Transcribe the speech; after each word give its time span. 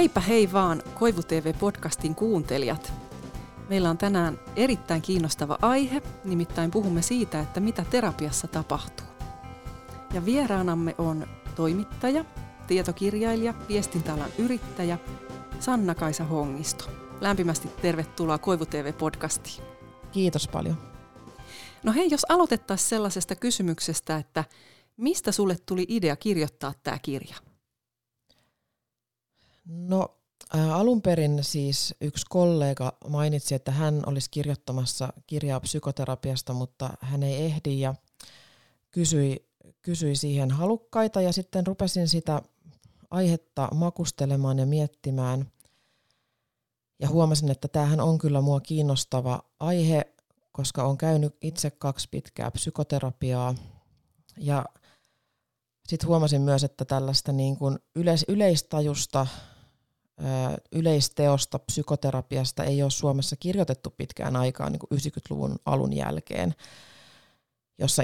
heipä 0.00 0.20
hei 0.20 0.52
vaan 0.52 0.82
Koivu 0.98 1.22
TV-podcastin 1.22 2.14
kuuntelijat. 2.14 2.92
Meillä 3.68 3.90
on 3.90 3.98
tänään 3.98 4.38
erittäin 4.56 5.02
kiinnostava 5.02 5.58
aihe, 5.62 6.02
nimittäin 6.24 6.70
puhumme 6.70 7.02
siitä, 7.02 7.40
että 7.40 7.60
mitä 7.60 7.84
terapiassa 7.90 8.48
tapahtuu. 8.48 9.06
Ja 10.12 10.24
vieraanamme 10.24 10.94
on 10.98 11.26
toimittaja, 11.56 12.24
tietokirjailija, 12.66 13.54
viestintäalan 13.68 14.30
yrittäjä 14.38 14.98
Sanna-Kaisa 15.60 16.24
Hongisto. 16.24 16.84
Lämpimästi 17.20 17.68
tervetuloa 17.82 18.38
Koivu 18.38 18.66
TV-podcastiin. 18.66 19.62
Kiitos 20.12 20.48
paljon. 20.48 20.78
No 21.82 21.92
hei, 21.92 22.08
jos 22.10 22.26
aloitettaisiin 22.28 22.88
sellaisesta 22.88 23.34
kysymyksestä, 23.34 24.16
että 24.16 24.44
mistä 24.96 25.32
sulle 25.32 25.56
tuli 25.66 25.86
idea 25.88 26.16
kirjoittaa 26.16 26.74
tämä 26.82 26.98
kirja? 27.02 27.49
No 29.64 30.16
ää, 30.54 30.74
alun 30.74 31.02
perin 31.02 31.44
siis 31.44 31.94
yksi 32.00 32.26
kollega 32.28 32.92
mainitsi, 33.08 33.54
että 33.54 33.72
hän 33.72 34.02
olisi 34.06 34.30
kirjoittamassa 34.30 35.12
kirjaa 35.26 35.60
psykoterapiasta, 35.60 36.52
mutta 36.52 36.90
hän 37.00 37.22
ei 37.22 37.44
ehdi 37.44 37.80
ja 37.80 37.94
kysyi, 38.90 39.48
kysyi 39.82 40.16
siihen 40.16 40.50
halukkaita 40.50 41.20
ja 41.20 41.32
sitten 41.32 41.66
rupesin 41.66 42.08
sitä 42.08 42.42
aihetta 43.10 43.68
makustelemaan 43.74 44.58
ja 44.58 44.66
miettimään. 44.66 45.50
Ja 47.00 47.08
huomasin, 47.08 47.50
että 47.50 47.68
tämähän 47.68 48.00
on 48.00 48.18
kyllä 48.18 48.40
mua 48.40 48.60
kiinnostava 48.60 49.42
aihe, 49.60 50.14
koska 50.52 50.84
olen 50.84 50.98
käynyt 50.98 51.36
itse 51.40 51.70
kaksi 51.70 52.08
pitkää 52.10 52.50
psykoterapiaa. 52.50 53.54
Ja 54.38 54.64
sitten 55.88 56.08
huomasin 56.08 56.42
myös, 56.42 56.64
että 56.64 56.84
tällaista 56.84 57.32
niin 57.32 57.56
kuin 57.56 57.78
yleis- 57.94 58.24
yleistajusta 58.28 59.26
yleisteosta 60.72 61.58
psykoterapiasta 61.58 62.64
ei 62.64 62.82
ole 62.82 62.90
Suomessa 62.90 63.36
kirjoitettu 63.36 63.90
pitkään 63.90 64.36
aikaan 64.36 64.72
niin 64.72 64.80
kuin 64.80 65.00
90-luvun 65.00 65.56
alun 65.66 65.92
jälkeen, 65.92 66.54
jossa 67.78 68.02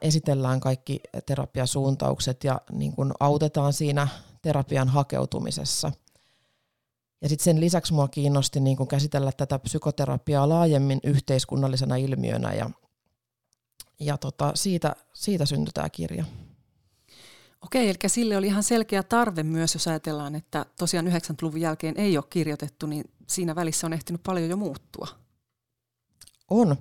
esitellään 0.00 0.60
kaikki 0.60 1.00
terapiasuuntaukset 1.26 2.44
ja 2.44 2.60
niin 2.72 2.92
kuin 2.92 3.12
autetaan 3.20 3.72
siinä 3.72 4.08
terapian 4.42 4.88
hakeutumisessa. 4.88 5.92
Ja 7.22 7.28
sitten 7.28 7.44
sen 7.44 7.60
lisäksi 7.60 7.92
mua 7.92 8.08
kiinnosti 8.08 8.60
niin 8.60 8.76
kuin 8.76 8.88
käsitellä 8.88 9.32
tätä 9.32 9.58
psykoterapiaa 9.58 10.48
laajemmin 10.48 11.00
yhteiskunnallisena 11.04 11.96
ilmiönä 11.96 12.54
ja, 12.54 12.70
ja 14.00 14.18
tota, 14.18 14.52
siitä, 14.54 14.96
siitä 15.12 15.46
syntyi 15.46 15.72
tämä 15.72 15.88
kirja. 15.90 16.24
Okei, 17.64 17.88
eli 17.88 17.98
sille 18.06 18.36
oli 18.36 18.46
ihan 18.46 18.62
selkeä 18.62 19.02
tarve 19.02 19.42
myös, 19.42 19.74
jos 19.74 19.88
ajatellaan, 19.88 20.34
että 20.34 20.66
tosiaan 20.78 21.06
90-luvun 21.06 21.60
jälkeen 21.60 21.96
ei 21.96 22.16
ole 22.16 22.24
kirjoitettu, 22.30 22.86
niin 22.86 23.04
siinä 23.26 23.54
välissä 23.54 23.86
on 23.86 23.92
ehtinyt 23.92 24.22
paljon 24.22 24.50
jo 24.50 24.56
muuttua. 24.56 25.08
On. 26.50 26.76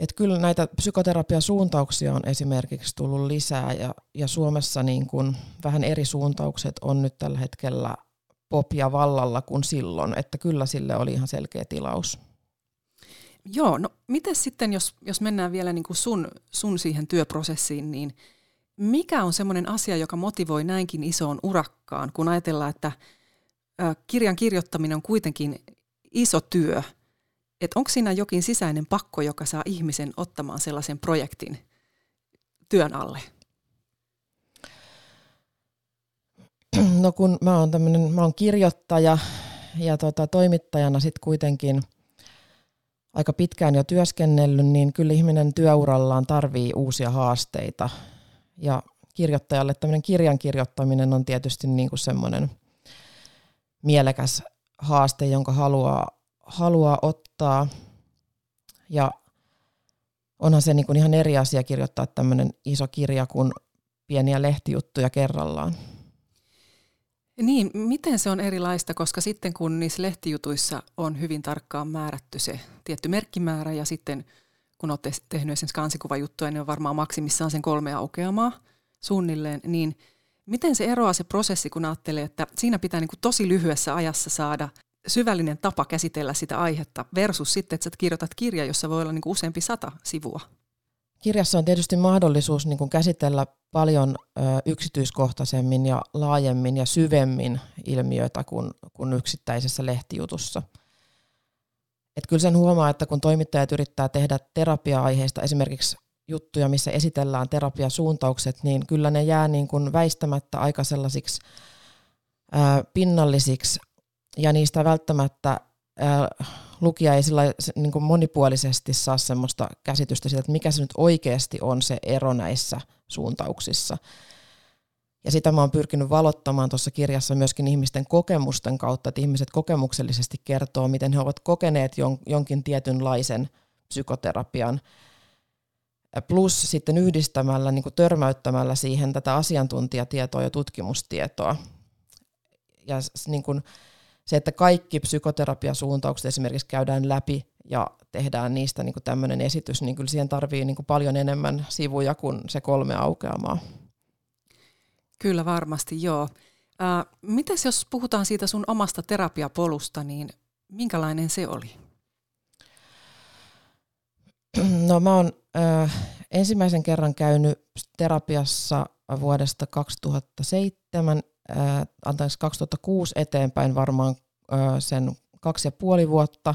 Että 0.00 0.14
kyllä 0.16 0.38
näitä 0.38 0.68
psykoterapiasuuntauksia 0.76 2.14
on 2.14 2.28
esimerkiksi 2.28 2.96
tullut 2.96 3.26
lisää 3.26 3.72
ja, 3.72 3.94
ja 4.14 4.28
Suomessa 4.28 4.82
niin 4.82 5.06
kun 5.06 5.36
vähän 5.64 5.84
eri 5.84 6.04
suuntaukset 6.04 6.74
on 6.80 7.02
nyt 7.02 7.18
tällä 7.18 7.38
hetkellä 7.38 7.94
popia 8.48 8.92
vallalla 8.92 9.42
kuin 9.42 9.64
silloin, 9.64 10.18
että 10.18 10.38
kyllä 10.38 10.66
sille 10.66 10.96
oli 10.96 11.12
ihan 11.12 11.28
selkeä 11.28 11.64
tilaus. 11.68 12.18
Joo, 13.44 13.78
no 13.78 13.88
miten 14.06 14.36
sitten, 14.36 14.72
jos, 14.72 14.94
jos 15.02 15.20
mennään 15.20 15.52
vielä 15.52 15.72
niin 15.72 15.84
kuin 15.84 15.96
sun, 15.96 16.28
sun 16.50 16.78
siihen 16.78 17.06
työprosessiin, 17.06 17.90
niin– 17.90 18.14
mikä 18.76 19.24
on 19.24 19.32
semmoinen 19.32 19.68
asia, 19.68 19.96
joka 19.96 20.16
motivoi 20.16 20.64
näinkin 20.64 21.04
isoon 21.04 21.38
urakkaan, 21.42 22.10
kun 22.12 22.28
ajatellaan, 22.28 22.70
että 22.70 22.92
kirjan 24.06 24.36
kirjoittaminen 24.36 24.96
on 24.96 25.02
kuitenkin 25.02 25.62
iso 26.10 26.40
työ. 26.40 26.82
Että 27.60 27.78
onko 27.78 27.90
siinä 27.90 28.12
jokin 28.12 28.42
sisäinen 28.42 28.86
pakko, 28.86 29.22
joka 29.22 29.44
saa 29.44 29.62
ihmisen 29.66 30.12
ottamaan 30.16 30.60
sellaisen 30.60 30.98
projektin 30.98 31.58
työn 32.68 32.94
alle? 32.94 33.18
No 37.00 37.12
kun 37.12 37.38
mä 37.40 37.58
oon, 37.58 37.70
tämmönen, 37.70 38.12
mä 38.12 38.22
oon 38.22 38.34
kirjoittaja 38.34 39.18
ja 39.78 39.96
tota, 39.96 40.26
toimittajana 40.26 41.00
sitten 41.00 41.20
kuitenkin 41.20 41.82
aika 43.12 43.32
pitkään 43.32 43.74
jo 43.74 43.84
työskennellyt, 43.84 44.66
niin 44.66 44.92
kyllä 44.92 45.12
ihminen 45.12 45.54
työurallaan 45.54 46.26
tarvii 46.26 46.72
uusia 46.76 47.10
haasteita 47.10 47.90
ja 48.62 48.82
kirjoittajalle 49.14 49.74
tämmöinen 49.74 50.02
kirjan 50.02 50.38
kirjoittaminen 50.38 51.12
on 51.12 51.24
tietysti 51.24 51.66
niin 51.66 51.88
kuin 51.88 51.98
semmoinen 51.98 52.50
mielekäs 53.82 54.42
haaste, 54.78 55.26
jonka 55.26 55.52
haluaa, 55.52 56.08
haluaa 56.40 56.98
ottaa. 57.02 57.68
Ja 58.88 59.10
onhan 60.38 60.62
se 60.62 60.74
niin 60.74 60.86
kuin 60.86 60.96
ihan 60.96 61.14
eri 61.14 61.38
asia 61.38 61.62
kirjoittaa 61.62 62.06
tämmöinen 62.06 62.50
iso 62.64 62.88
kirja 62.88 63.26
kuin 63.26 63.52
pieniä 64.06 64.42
lehtijuttuja 64.42 65.10
kerrallaan. 65.10 65.76
Niin, 67.42 67.70
miten 67.74 68.18
se 68.18 68.30
on 68.30 68.40
erilaista, 68.40 68.94
koska 68.94 69.20
sitten 69.20 69.52
kun 69.52 69.80
niissä 69.80 70.02
lehtijutuissa 70.02 70.82
on 70.96 71.20
hyvin 71.20 71.42
tarkkaan 71.42 71.88
määrätty 71.88 72.38
se 72.38 72.60
tietty 72.84 73.08
merkkimäärä 73.08 73.72
ja 73.72 73.84
sitten 73.84 74.24
kun 74.82 74.90
olette 74.90 75.10
tehnyt 75.28 75.52
esimerkiksi 75.52 75.74
kansikuvajuttuja, 75.74 76.50
niin 76.50 76.60
on 76.60 76.66
varmaan 76.66 76.96
maksimissaan 76.96 77.50
sen 77.50 77.62
kolme 77.62 77.94
aukeamaa 77.94 78.52
suunnilleen, 79.00 79.60
niin 79.66 79.96
miten 80.46 80.76
se 80.76 80.84
eroaa 80.84 81.12
se 81.12 81.24
prosessi, 81.24 81.70
kun 81.70 81.84
ajattelee, 81.84 82.24
että 82.24 82.46
siinä 82.58 82.78
pitää 82.78 83.00
niin 83.00 83.08
kuin 83.08 83.20
tosi 83.20 83.48
lyhyessä 83.48 83.94
ajassa 83.94 84.30
saada 84.30 84.68
syvällinen 85.06 85.58
tapa 85.58 85.84
käsitellä 85.84 86.34
sitä 86.34 86.58
aihetta 86.58 87.04
versus 87.14 87.52
sitten, 87.52 87.74
että 87.74 87.84
sä 87.84 87.90
kirjoitat 87.98 88.34
kirja, 88.34 88.64
jossa 88.64 88.88
voi 88.88 89.02
olla 89.02 89.12
niin 89.12 89.22
kuin 89.22 89.30
useampi 89.30 89.60
sata 89.60 89.92
sivua? 90.04 90.40
Kirjassa 91.22 91.58
on 91.58 91.64
tietysti 91.64 91.96
mahdollisuus 91.96 92.66
niin 92.66 92.78
kuin 92.78 92.90
käsitellä 92.90 93.46
paljon 93.72 94.16
ö, 94.38 94.42
yksityiskohtaisemmin 94.66 95.86
ja 95.86 96.02
laajemmin 96.14 96.76
ja 96.76 96.86
syvemmin 96.86 97.60
ilmiöitä 97.84 98.44
kuin, 98.44 98.70
kuin 98.92 99.12
yksittäisessä 99.12 99.86
lehtijutussa– 99.86 100.62
et 102.16 102.26
kyllä 102.28 102.40
sen 102.40 102.56
huomaa, 102.56 102.90
että 102.90 103.06
kun 103.06 103.20
toimittajat 103.20 103.72
yrittää 103.72 104.08
tehdä 104.08 104.38
terapia-aiheista 104.54 105.42
esimerkiksi 105.42 105.96
juttuja, 106.28 106.68
missä 106.68 106.90
esitellään 106.90 107.48
terapiasuuntaukset, 107.48 108.62
niin 108.62 108.86
kyllä 108.86 109.10
ne 109.10 109.22
jää 109.22 109.48
niin 109.48 109.68
kuin 109.68 109.92
väistämättä 109.92 110.60
aika 110.60 110.84
sellaisiksi 110.84 111.40
ää, 112.52 112.84
pinnallisiksi 112.94 113.80
ja 114.36 114.52
niistä 114.52 114.84
välttämättä 114.84 115.60
ää, 115.98 116.28
lukija 116.80 117.14
ei 117.14 117.22
sillä, 117.22 117.42
niin 117.76 117.92
kuin 117.92 118.02
monipuolisesti 118.02 118.92
saa 118.92 119.18
semmoista 119.18 119.68
käsitystä 119.84 120.28
siitä, 120.28 120.40
että 120.40 120.52
mikä 120.52 120.70
se 120.70 120.80
nyt 120.80 120.90
oikeasti 120.96 121.58
on 121.60 121.82
se 121.82 121.98
ero 122.02 122.32
näissä 122.32 122.80
suuntauksissa. 123.08 123.96
Ja 125.24 125.30
sitä 125.30 125.52
mä 125.52 125.60
oon 125.60 125.70
pyrkinyt 125.70 126.10
valottamaan 126.10 126.68
tuossa 126.68 126.90
kirjassa 126.90 127.34
myöskin 127.34 127.68
ihmisten 127.68 128.04
kokemusten 128.08 128.78
kautta, 128.78 129.08
että 129.08 129.20
ihmiset 129.20 129.50
kokemuksellisesti 129.50 130.40
kertoo, 130.44 130.88
miten 130.88 131.12
he 131.12 131.20
ovat 131.20 131.40
kokeneet 131.40 131.98
jon, 131.98 132.18
jonkin 132.26 132.64
tietynlaisen 132.64 133.48
psykoterapian. 133.88 134.80
Plus 136.28 136.70
sitten 136.70 136.98
yhdistämällä, 136.98 137.72
niin 137.72 137.82
kuin 137.82 137.94
törmäyttämällä 137.94 138.74
siihen 138.74 139.12
tätä 139.12 139.34
asiantuntijatietoa 139.34 140.42
ja 140.42 140.50
tutkimustietoa. 140.50 141.56
Ja 142.86 142.96
niin 143.26 143.42
kuin 143.42 143.62
se, 144.24 144.36
että 144.36 144.52
kaikki 144.52 145.00
psykoterapiasuuntaukset 145.00 146.26
esimerkiksi 146.26 146.66
käydään 146.66 147.08
läpi 147.08 147.46
ja 147.64 147.90
tehdään 148.12 148.54
niistä 148.54 148.82
niin 148.82 148.92
kuin 148.92 149.04
tämmöinen 149.04 149.40
esitys, 149.40 149.82
niin 149.82 149.96
kyllä 149.96 150.08
siihen 150.08 150.28
tarvii 150.28 150.64
niin 150.64 150.76
kuin 150.76 150.86
paljon 150.86 151.16
enemmän 151.16 151.66
sivuja 151.68 152.14
kuin 152.14 152.40
se 152.48 152.60
kolme 152.60 152.94
aukeamaa. 152.94 153.58
Kyllä 155.22 155.44
varmasti, 155.44 156.02
joo. 156.02 156.28
Äh, 156.82 157.06
mites 157.22 157.64
jos 157.64 157.86
puhutaan 157.90 158.26
siitä 158.26 158.46
sun 158.46 158.64
omasta 158.66 159.02
terapiapolusta, 159.02 160.04
niin 160.04 160.28
minkälainen 160.68 161.30
se 161.30 161.48
oli? 161.48 161.70
No 164.86 165.00
mä 165.00 165.16
oon 165.16 165.32
äh, 165.56 165.94
ensimmäisen 166.30 166.82
kerran 166.82 167.14
käynyt 167.14 167.64
terapiassa 167.96 168.86
vuodesta 169.20 169.66
2007, 169.66 171.22
äh, 171.50 171.56
anteeksi 172.04 172.38
2006 172.38 173.12
eteenpäin 173.16 173.74
varmaan 173.74 174.14
äh, 174.52 174.58
sen 174.78 175.12
kaksi 175.40 175.68
ja 175.68 175.72
puoli 175.72 176.08
vuotta. 176.08 176.54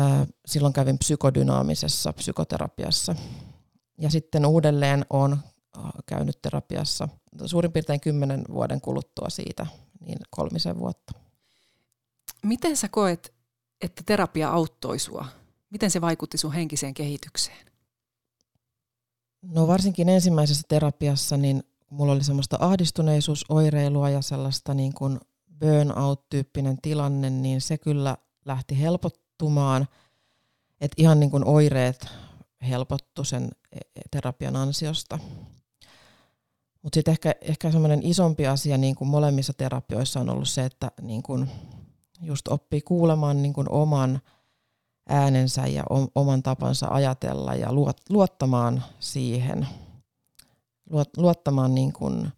Äh, 0.00 0.26
silloin 0.46 0.72
kävin 0.72 0.98
psykodynaamisessa 0.98 2.12
psykoterapiassa. 2.12 3.16
Ja 3.98 4.10
sitten 4.10 4.46
uudelleen 4.46 5.06
on 5.10 5.38
käynyt 6.06 6.42
terapiassa 6.42 7.08
suurin 7.46 7.72
piirtein 7.72 8.00
kymmenen 8.00 8.44
vuoden 8.52 8.80
kuluttua 8.80 9.30
siitä, 9.30 9.66
niin 10.00 10.18
kolmisen 10.30 10.78
vuotta. 10.78 11.12
Miten 12.42 12.76
sä 12.76 12.88
koet, 12.88 13.34
että 13.80 14.02
terapia 14.06 14.50
auttoi 14.50 14.98
sua? 14.98 15.26
Miten 15.70 15.90
se 15.90 16.00
vaikutti 16.00 16.38
sun 16.38 16.52
henkiseen 16.52 16.94
kehitykseen? 16.94 17.66
No 19.42 19.66
varsinkin 19.66 20.08
ensimmäisessä 20.08 20.62
terapiassa, 20.68 21.36
niin 21.36 21.62
mulla 21.90 22.12
oli 22.12 22.24
semmoista 22.24 22.56
ahdistuneisuusoireilua 22.60 24.10
ja 24.10 24.22
sellaista 24.22 24.74
niin 24.74 24.94
kuin 24.94 25.20
burnout-tyyppinen 25.60 26.78
tilanne, 26.82 27.30
niin 27.30 27.60
se 27.60 27.78
kyllä 27.78 28.16
lähti 28.44 28.80
helpottumaan. 28.80 29.88
Että 30.80 31.02
ihan 31.02 31.20
niin 31.20 31.30
kuin 31.30 31.44
oireet 31.44 32.06
helpottu 32.68 33.24
sen 33.24 33.50
e, 33.72 33.76
e, 33.76 34.00
terapian 34.10 34.56
ansiosta. 34.56 35.18
Mutta 36.84 36.96
sitten 36.96 37.12
ehkä, 37.12 37.34
ehkä 37.40 37.70
semmoinen 37.70 38.02
isompi 38.02 38.46
asia 38.46 38.78
niin 38.78 38.94
kuin 38.94 39.08
molemmissa 39.08 39.52
terapioissa 39.52 40.20
on 40.20 40.30
ollut 40.30 40.48
se, 40.48 40.64
että 40.64 40.90
niin 41.02 41.22
kuin 41.22 41.50
just 42.20 42.48
oppii 42.48 42.80
kuulemaan 42.80 43.42
niin 43.42 43.52
kuin 43.52 43.70
oman 43.70 44.20
äänensä 45.08 45.66
ja 45.66 45.84
oman 46.14 46.42
tapansa 46.42 46.86
ajatella 46.90 47.54
ja 47.54 47.68
luottamaan 48.08 48.84
siihen, 49.00 49.68
luottamaan 51.16 51.74
niin 51.74 51.92
kuin 51.92 52.32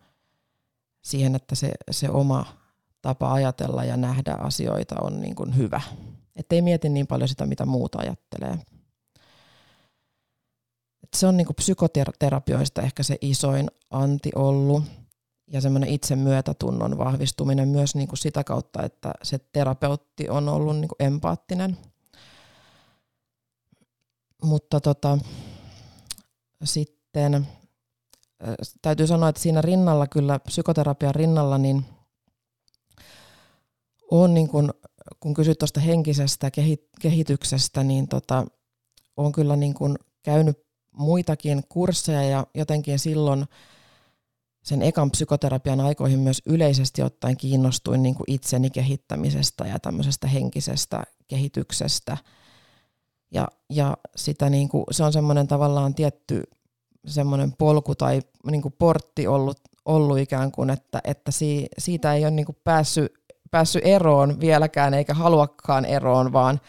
siihen, 1.03 1.35
että 1.35 1.55
se, 1.55 1.73
se 1.91 2.11
oma 2.11 2.47
tapa 3.03 3.33
ajatella 3.33 3.85
ja 3.85 3.97
nähdä 3.97 4.35
asioita 4.35 4.95
on 5.01 5.21
niin 5.21 5.35
kuin 5.35 5.57
hyvä. 5.57 5.81
Että 6.37 6.55
ei 6.55 6.63
mieti 6.63 6.89
niin 6.89 7.07
paljon 7.07 7.29
sitä, 7.29 7.47
mitä 7.47 7.67
muuta 7.67 7.99
ajattelee. 7.99 8.59
Se 11.17 11.27
on 11.27 11.37
niin 11.37 11.47
kuin 11.47 11.57
psykoterapioista 11.57 12.83
ehkä 12.83 13.03
se 13.03 13.19
isoin 13.21 13.71
anti 13.91 14.31
ollut 14.35 14.85
ja 15.47 15.61
semmoinen 15.61 15.91
itsemyötätunnon 15.91 16.99
vahvistuminen 16.99 17.69
myös 17.69 17.95
niin 17.95 18.09
kuin 18.09 18.19
sitä 18.19 18.45
kautta, 18.45 18.83
että 18.83 19.13
se 19.23 19.39
terapeutti 19.39 20.29
on 20.29 20.49
ollut 20.49 20.77
niin 20.77 20.89
kuin 20.89 21.07
empaattinen. 21.07 21.79
Mutta 24.43 24.81
tota, 24.81 25.19
sitten 26.65 27.47
täytyy 28.83 29.07
sanoa, 29.07 29.29
että 29.29 29.43
siinä 29.43 29.63
rinnalla 29.63 30.07
kyllä, 30.07 30.39
psykoterapian 30.39 31.15
rinnalla, 31.15 31.59
niin 31.59 31.85
on 34.11 34.35
niin 34.35 34.49
kuin, 34.49 34.71
kun 35.21 35.35
kysyt 35.35 35.59
tuosta 35.59 35.81
henkisestä 35.81 36.51
kehityksestä, 37.01 37.85
niin 37.85 38.09
tota, 38.09 38.47
on 39.17 39.33
kyllä 39.33 39.57
niin 39.57 39.75
kuin 39.75 39.99
käynyt 40.23 40.66
muitakin 40.97 41.63
kursseja 41.69 42.23
ja 42.23 42.47
jotenkin 42.55 42.99
silloin 42.99 43.47
sen 44.63 44.83
ekan 44.83 45.11
psykoterapian 45.11 45.81
aikoihin 45.81 46.19
myös 46.19 46.43
yleisesti 46.47 47.03
ottaen 47.03 47.37
kiinnostuin 47.37 48.03
niin 48.03 48.15
kuin 48.15 48.31
itseni 48.31 48.71
kehittämisestä 48.71 49.65
ja 49.65 49.79
tämmöisestä 49.79 50.29
henkisestä 50.29 51.03
kehityksestä. 51.29 52.17
Ja, 53.31 53.49
ja 53.71 53.97
sitä 54.17 54.51
niin 54.51 54.69
kuin, 54.69 54.85
se 54.91 55.05
on 55.05 55.13
semmoinen 55.13 55.47
tavallaan 55.47 55.95
tietty 55.95 56.43
semmoinen 57.07 57.53
polku 57.53 57.95
tai 57.95 58.23
niin 58.51 58.63
kuin 58.63 58.75
portti 58.79 59.27
ollut, 59.27 59.61
ollut 59.85 60.19
ikään 60.19 60.53
kuin, 60.53 60.71
että, 60.71 61.01
että 61.05 61.31
siitä 61.79 62.15
ei 62.15 62.23
ole 62.25 62.31
niin 62.31 62.47
kuin 62.47 62.59
päässyt, 62.65 63.13
päässyt 63.51 63.83
eroon 63.85 64.41
vieläkään 64.41 64.95
eikä 64.95 65.15
haluakaan 65.15 65.85
eroon, 65.85 66.33
vaan 66.33 66.61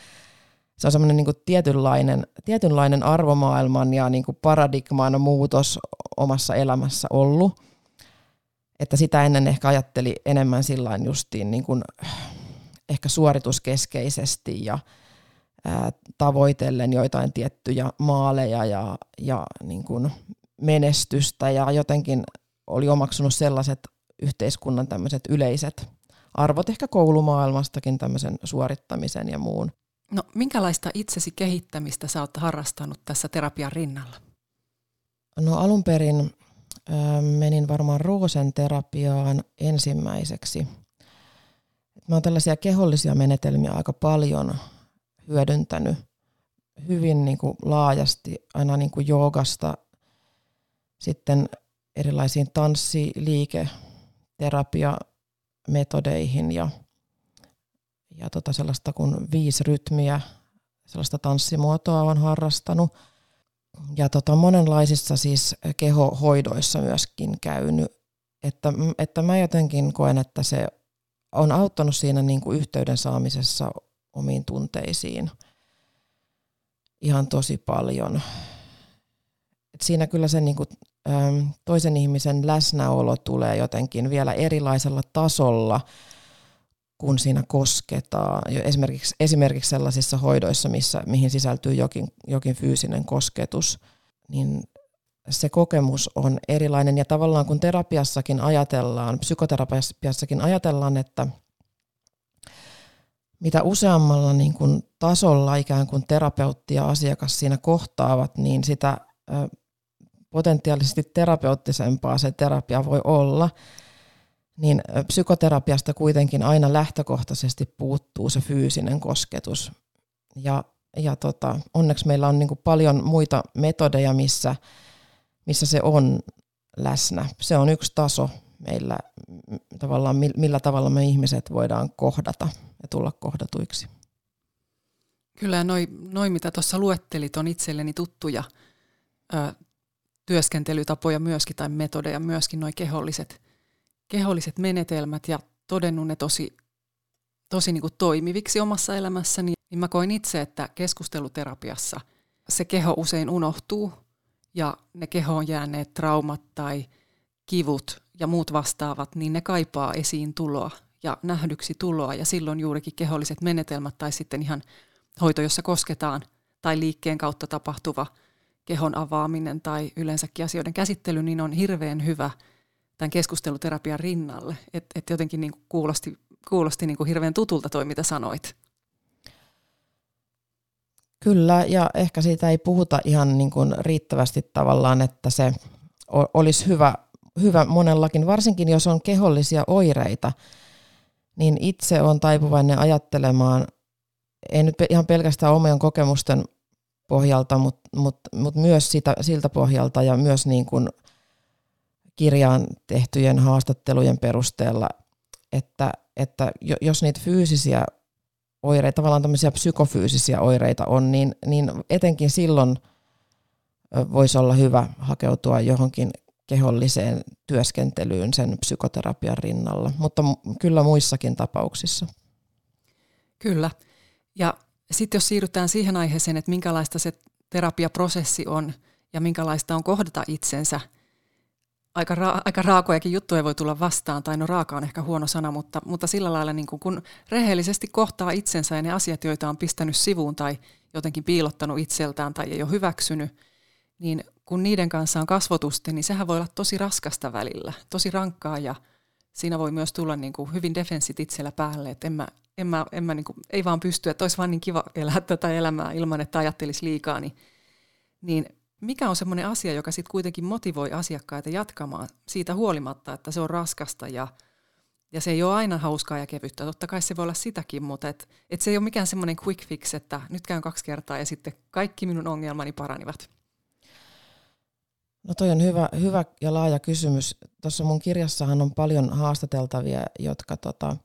se 0.77 0.87
on 0.87 0.91
semmoinen 0.91 1.17
niin 1.17 1.27
tietynlainen, 1.45 2.27
tietynlainen 2.45 3.03
arvomaailman 3.03 3.93
ja 3.93 4.09
niin 4.09 4.23
kuin 4.23 4.37
paradigman 4.41 5.21
muutos 5.21 5.79
omassa 6.17 6.55
elämässä 6.55 7.07
ollut. 7.11 7.59
Että 8.79 8.97
sitä 8.97 9.25
ennen 9.25 9.47
ehkä 9.47 9.67
ajatteli 9.67 10.15
enemmän 10.25 10.63
sillain 10.63 11.05
justiin 11.05 11.51
niin 11.51 11.63
kuin, 11.63 11.83
ehkä 12.89 13.09
suorituskeskeisesti 13.09 14.65
ja 14.65 14.79
ää, 15.65 15.91
tavoitellen 16.17 16.93
joitain 16.93 17.33
tiettyjä 17.33 17.89
maaleja 17.99 18.65
ja, 18.65 18.97
ja 19.21 19.45
niin 19.63 19.83
kuin 19.83 20.11
menestystä 20.61 21.49
ja 21.49 21.71
jotenkin 21.71 22.23
oli 22.67 22.89
omaksunut 22.89 23.33
sellaiset 23.33 23.79
yhteiskunnan 24.21 24.87
tämmöiset 24.87 25.23
yleiset 25.29 25.87
arvot 26.33 26.69
ehkä 26.69 26.87
koulumaailmastakin 26.87 27.97
tämmöisen 27.97 28.35
suorittamisen 28.43 29.29
ja 29.29 29.39
muun. 29.39 29.71
No 30.11 30.23
minkälaista 30.35 30.89
itsesi 30.93 31.31
kehittämistä 31.35 32.07
sä 32.07 32.21
oot 32.21 32.37
harrastanut 32.37 32.99
tässä 33.05 33.29
terapian 33.29 33.71
rinnalla? 33.71 34.15
No 35.39 35.57
alun 35.57 35.83
perin 35.83 36.19
äh, 36.19 36.29
menin 37.21 37.67
varmaan 37.67 38.01
Roosen 38.01 38.53
terapiaan 38.53 39.43
ensimmäiseksi. 39.57 40.67
Mä 42.07 42.15
oon 42.15 42.21
tällaisia 42.21 42.57
kehollisia 42.57 43.15
menetelmiä 43.15 43.71
aika 43.71 43.93
paljon 43.93 44.55
hyödyntänyt 45.27 45.97
hyvin 46.87 47.25
niin 47.25 47.37
kuin 47.37 47.57
laajasti, 47.61 48.35
aina 48.53 48.77
niin 48.77 48.91
kuin 48.91 49.07
joogasta 49.07 49.77
sitten 50.99 51.49
erilaisiin 51.95 52.47
tanssi-, 52.53 53.11
liike-, 53.15 53.69
terapiametodeihin 54.37 56.51
ja 56.51 56.69
ja 58.17 58.29
tota 58.29 58.53
sellaista 58.53 58.93
kuin 58.93 59.31
viisi 59.31 59.63
rytmiä, 59.63 60.21
sellaista 60.85 61.19
tanssimuotoa 61.19 62.01
on 62.01 62.17
harrastanut. 62.17 62.93
Ja 63.97 64.09
tota 64.09 64.35
monenlaisissa 64.35 65.17
siis 65.17 65.55
kehohoidoissa 65.77 66.81
myöskin 66.81 67.37
käynyt. 67.41 67.97
Että, 68.43 68.73
että 68.97 69.21
mä 69.21 69.37
jotenkin 69.37 69.93
koen, 69.93 70.17
että 70.17 70.43
se 70.43 70.67
on 71.31 71.51
auttanut 71.51 71.95
siinä 71.95 72.21
niin 72.21 72.41
kuin 72.41 72.57
yhteyden 72.59 72.97
saamisessa 72.97 73.71
omiin 74.13 74.45
tunteisiin 74.45 75.31
ihan 77.01 77.27
tosi 77.27 77.57
paljon. 77.57 78.21
Et 79.73 79.81
siinä 79.81 80.07
kyllä 80.07 80.27
se 80.27 80.41
niin 80.41 80.55
kuin, 80.55 80.67
toisen 81.65 81.97
ihmisen 81.97 82.47
läsnäolo 82.47 83.17
tulee 83.17 83.57
jotenkin 83.57 84.09
vielä 84.09 84.33
erilaisella 84.33 85.01
tasolla– 85.13 85.81
kun 86.97 87.19
siinä 87.19 87.43
kosketaan. 87.47 88.41
Esimerkiksi, 88.53 89.15
esimerkiksi 89.19 89.69
sellaisissa 89.69 90.17
hoidoissa, 90.17 90.69
missä, 90.69 91.03
mihin 91.05 91.29
sisältyy 91.29 91.73
jokin, 91.73 92.07
jokin 92.27 92.55
fyysinen 92.55 93.05
kosketus, 93.05 93.79
niin 94.29 94.63
se 95.29 95.49
kokemus 95.49 96.09
on 96.15 96.39
erilainen. 96.47 96.97
Ja 96.97 97.05
tavallaan 97.05 97.45
kun 97.45 97.59
terapiassakin 97.59 98.41
ajatellaan, 98.41 99.19
psykoterapiassakin 99.19 100.41
ajatellaan, 100.41 100.97
että 100.97 101.27
mitä 103.39 103.63
useammalla 103.63 104.33
niin 104.33 104.53
kuin 104.53 104.83
tasolla 104.99 105.55
ikään 105.55 105.87
kuin 105.87 106.03
terapeutti 106.07 106.73
ja 106.73 106.85
asiakas 106.85 107.39
siinä 107.39 107.57
kohtaavat, 107.57 108.37
niin 108.37 108.63
sitä 108.63 108.97
potentiaalisesti 110.29 111.03
terapeuttisempaa 111.03 112.17
se 112.17 112.31
terapia 112.31 112.85
voi 112.85 113.01
olla– 113.03 113.49
niin 114.57 114.81
psykoterapiasta 115.07 115.93
kuitenkin 115.93 116.43
aina 116.43 116.73
lähtökohtaisesti 116.73 117.65
puuttuu 117.65 118.29
se 118.29 118.41
fyysinen 118.41 118.99
kosketus. 118.99 119.71
Ja, 120.35 120.63
ja 120.97 121.15
tota, 121.15 121.59
onneksi 121.73 122.07
meillä 122.07 122.27
on 122.27 122.39
niin 122.39 122.49
paljon 122.63 123.03
muita 123.03 123.43
metodeja, 123.57 124.13
missä, 124.13 124.55
missä 125.45 125.65
se 125.65 125.79
on 125.83 126.19
läsnä. 126.77 127.25
Se 127.41 127.57
on 127.57 127.69
yksi 127.69 127.91
taso 127.95 128.29
meillä, 128.59 128.97
tavallaan 129.79 130.15
millä 130.37 130.59
tavalla 130.59 130.89
me 130.89 131.05
ihmiset 131.05 131.51
voidaan 131.51 131.89
kohdata 131.95 132.49
ja 132.81 132.87
tulla 132.89 133.11
kohdatuiksi. 133.11 133.87
Kyllä 135.39 135.63
noi, 135.63 135.87
noi 135.91 136.29
mitä 136.29 136.51
tuossa 136.51 136.79
luettelit, 136.79 137.37
on 137.37 137.47
itselleni 137.47 137.93
tuttuja 137.93 138.43
ö, 139.33 139.53
työskentelytapoja 140.25 141.19
myöskin 141.19 141.55
tai 141.55 141.69
metodeja 141.69 142.19
myöskin, 142.19 142.59
noin 142.59 142.73
keholliset– 142.75 143.41
keholliset 144.07 144.59
menetelmät 144.59 145.27
ja 145.27 145.39
todennut 145.67 146.07
ne 146.07 146.15
tosi, 146.15 146.57
tosi 147.49 147.71
niin 147.71 147.81
kuin 147.81 147.93
toimiviksi 147.97 148.59
omassa 148.59 148.95
elämässäni, 148.95 149.53
niin 149.69 149.79
mä 149.79 149.87
koin 149.87 150.11
itse, 150.11 150.41
että 150.41 150.69
keskusteluterapiassa 150.75 152.01
se 152.49 152.65
keho 152.65 152.93
usein 152.97 153.29
unohtuu 153.29 153.93
ja 154.53 154.77
ne 154.93 155.07
kehoon 155.07 155.47
jääneet 155.47 155.93
traumat 155.93 156.41
tai 156.55 156.85
kivut 157.45 158.03
ja 158.19 158.27
muut 158.27 158.53
vastaavat, 158.53 159.15
niin 159.15 159.33
ne 159.33 159.41
kaipaa 159.41 159.93
esiin 159.93 160.33
tuloa 160.33 160.71
ja 161.03 161.17
nähdyksi 161.23 161.73
tuloa. 161.79 162.13
Ja 162.13 162.25
silloin 162.25 162.59
juurikin 162.59 162.95
keholliset 162.95 163.41
menetelmät 163.41 163.97
tai 163.97 164.11
sitten 164.11 164.41
ihan 164.41 164.61
hoito, 165.21 165.41
jossa 165.41 165.61
kosketaan 165.61 166.21
tai 166.61 166.79
liikkeen 166.79 167.17
kautta 167.17 167.47
tapahtuva 167.47 168.05
kehon 168.65 168.97
avaaminen 168.97 169.61
tai 169.61 169.91
yleensäkin 169.95 170.45
asioiden 170.45 170.73
käsittely, 170.73 171.23
niin 171.23 171.41
on 171.41 171.51
hirveän 171.51 172.05
hyvä– 172.05 172.29
tämän 172.97 173.09
keskusteluterapian 173.09 173.99
rinnalle. 173.99 174.57
Että 174.73 174.87
et 174.95 175.09
jotenkin 175.09 175.41
niin 175.41 175.51
kuin 175.51 175.63
kuulosti, 175.69 176.17
kuulosti 176.49 176.87
niin 176.87 176.97
kuin 176.97 177.07
hirveän 177.07 177.33
tutulta 177.33 177.69
toi, 177.69 177.85
mitä 177.85 178.03
sanoit. 178.03 178.55
Kyllä, 181.19 181.65
ja 181.67 181.89
ehkä 181.93 182.21
siitä 182.21 182.49
ei 182.49 182.57
puhuta 182.57 182.99
ihan 183.05 183.37
niin 183.37 183.49
kuin 183.49 183.75
riittävästi 183.77 184.49
tavallaan, 184.53 185.01
että 185.01 185.29
se 185.29 185.53
olisi 186.33 186.67
hyvä, 186.67 186.93
hyvä 187.41 187.65
monellakin, 187.65 188.25
varsinkin 188.25 188.69
jos 188.69 188.87
on 188.87 189.01
kehollisia 189.01 189.63
oireita, 189.67 190.31
niin 191.35 191.57
itse 191.61 192.01
on 192.01 192.19
taipuvainen 192.19 192.79
ajattelemaan, 192.79 193.67
ei 194.51 194.63
nyt 194.63 194.75
ihan 194.89 195.05
pelkästään 195.05 195.53
omien 195.53 195.79
kokemusten 195.79 196.45
pohjalta, 197.07 197.57
mutta 197.57 197.89
mut, 197.95 198.19
mut 198.35 198.55
myös 198.55 198.91
sitä, 198.91 199.15
siltä 199.21 199.49
pohjalta 199.49 200.03
ja 200.03 200.17
myös 200.17 200.45
niin 200.45 200.65
kuin– 200.65 200.89
kirjaan 202.17 202.67
tehtyjen 202.87 203.39
haastattelujen 203.39 204.17
perusteella, 204.17 204.89
että, 205.51 205.91
että 206.17 206.51
jos 206.81 207.03
niitä 207.03 207.19
fyysisiä 207.23 207.83
oireita, 208.63 208.95
tavallaan 208.95 209.21
tämmöisiä 209.21 209.51
psykofyysisiä 209.51 210.41
oireita 210.41 210.85
on, 210.85 211.11
niin, 211.11 211.35
niin 211.45 211.71
etenkin 211.89 212.29
silloin 212.29 212.75
voisi 214.11 214.37
olla 214.37 214.53
hyvä 214.53 214.87
hakeutua 214.97 215.59
johonkin 215.59 216.09
keholliseen 216.47 217.21
työskentelyyn 217.47 218.33
sen 218.33 218.57
psykoterapian 218.59 219.37
rinnalla, 219.37 219.91
mutta 219.97 220.23
kyllä 220.61 220.83
muissakin 220.83 221.35
tapauksissa. 221.35 222.07
Kyllä. 223.39 223.71
Ja 224.35 224.53
sitten 224.91 225.17
jos 225.17 225.27
siirrytään 225.27 225.69
siihen 225.69 225.97
aiheeseen, 225.97 226.37
että 226.37 226.51
minkälaista 226.51 226.99
se 226.99 227.13
terapiaprosessi 227.49 228.45
on 228.47 228.73
ja 229.13 229.21
minkälaista 229.21 229.75
on 229.75 229.83
kohdata 229.83 230.23
itsensä, 230.27 230.79
aika, 231.97 232.15
ra- 232.15 232.41
aika 232.45 232.61
raakojakin 232.61 233.11
juttuja 233.11 233.43
voi 233.43 233.55
tulla 233.55 233.79
vastaan, 233.79 234.23
tai 234.23 234.37
no 234.37 234.47
raaka 234.47 234.77
on 234.77 234.83
ehkä 234.83 235.01
huono 235.01 235.27
sana, 235.27 235.51
mutta, 235.51 235.81
mutta 235.85 236.07
sillä 236.07 236.33
lailla 236.33 236.53
niin 236.53 236.65
kun, 236.65 236.79
kun 236.79 237.01
rehellisesti 237.29 237.87
kohtaa 237.87 238.31
itsensä 238.31 238.75
ja 238.75 238.81
ne 238.81 238.91
asiat, 238.91 239.23
joita 239.23 239.49
on 239.49 239.57
pistänyt 239.57 239.95
sivuun 239.95 240.35
tai 240.35 240.57
jotenkin 240.93 241.23
piilottanut 241.23 241.79
itseltään 241.79 242.33
tai 242.33 242.51
ei 242.51 242.63
ole 242.63 242.71
hyväksynyt, 242.71 243.35
niin 243.99 244.23
kun 244.45 244.63
niiden 244.63 244.89
kanssa 244.89 245.19
on 245.19 245.27
kasvotusti, 245.27 245.93
niin 245.93 246.03
sehän 246.03 246.27
voi 246.27 246.37
olla 246.37 246.47
tosi 246.55 246.77
raskasta 246.77 247.33
välillä, 247.33 247.73
tosi 247.89 248.11
rankkaa 248.11 248.57
ja 248.57 248.75
siinä 249.33 249.59
voi 249.59 249.71
myös 249.71 249.93
tulla 249.93 250.15
niin 250.15 250.33
kuin 250.33 250.53
hyvin 250.53 250.75
defenssit 250.75 251.19
itsellä 251.19 251.51
päälle, 251.51 251.89
että 251.89 252.07
en 252.07 252.13
mä, 252.13 252.27
en 252.57 252.67
mä, 252.67 252.85
en 252.91 253.03
mä 253.03 253.13
niin 253.13 253.23
kuin, 253.23 253.35
ei 253.49 253.63
vaan 253.63 253.79
pysty, 253.79 254.09
että 254.09 254.23
olisi 254.23 254.37
vaan 254.37 254.51
niin 254.51 254.61
kiva 254.61 254.83
elää 254.95 255.21
tätä 255.21 255.53
elämää 255.53 255.91
ilman, 255.91 256.21
että 256.21 256.39
ajattelisi 256.39 256.85
liikaa, 256.85 257.19
niin, 257.19 257.35
niin 258.21 258.56
mikä 258.81 259.09
on 259.09 259.15
semmoinen 259.15 259.47
asia, 259.47 259.73
joka 259.73 259.91
sitten 259.91 260.11
kuitenkin 260.11 260.45
motivoi 260.45 260.91
asiakkaita 260.91 261.49
jatkamaan 261.49 262.09
siitä 262.27 262.55
huolimatta, 262.55 263.13
että 263.13 263.31
se 263.31 263.41
on 263.41 263.49
raskasta 263.49 264.07
ja, 264.07 264.27
ja 265.11 265.21
se 265.21 265.31
ei 265.31 265.43
ole 265.43 265.53
aina 265.53 265.77
hauskaa 265.77 266.17
ja 266.17 266.27
kevyttä. 266.27 266.65
Totta 266.65 266.87
kai 266.87 267.01
se 267.01 267.15
voi 267.15 267.23
olla 267.23 267.33
sitäkin, 267.33 267.83
mutta 267.83 268.09
et, 268.09 268.29
et 268.49 268.61
se 268.61 268.71
ei 268.71 268.77
ole 268.77 268.83
mikään 268.83 269.07
semmoinen 269.07 269.35
quick 269.45 269.67
fix, 269.67 269.93
että 269.93 270.21
nyt 270.29 270.47
käyn 270.47 270.61
kaksi 270.61 270.85
kertaa 270.85 271.17
ja 271.17 271.25
sitten 271.25 271.53
kaikki 271.71 272.05
minun 272.05 272.27
ongelmani 272.27 272.71
paranivat. 272.71 273.29
No 275.27 275.33
toi 275.33 275.49
on 275.49 275.63
hyvä, 275.63 275.89
hyvä 275.99 276.25
ja 276.41 276.53
laaja 276.53 276.79
kysymys. 276.79 277.35
Tuossa 277.61 277.83
mun 277.83 277.99
kirjassahan 277.99 278.61
on 278.61 278.71
paljon 278.71 279.09
haastateltavia, 279.09 280.05
jotka 280.19 280.57
tota, 280.57 280.97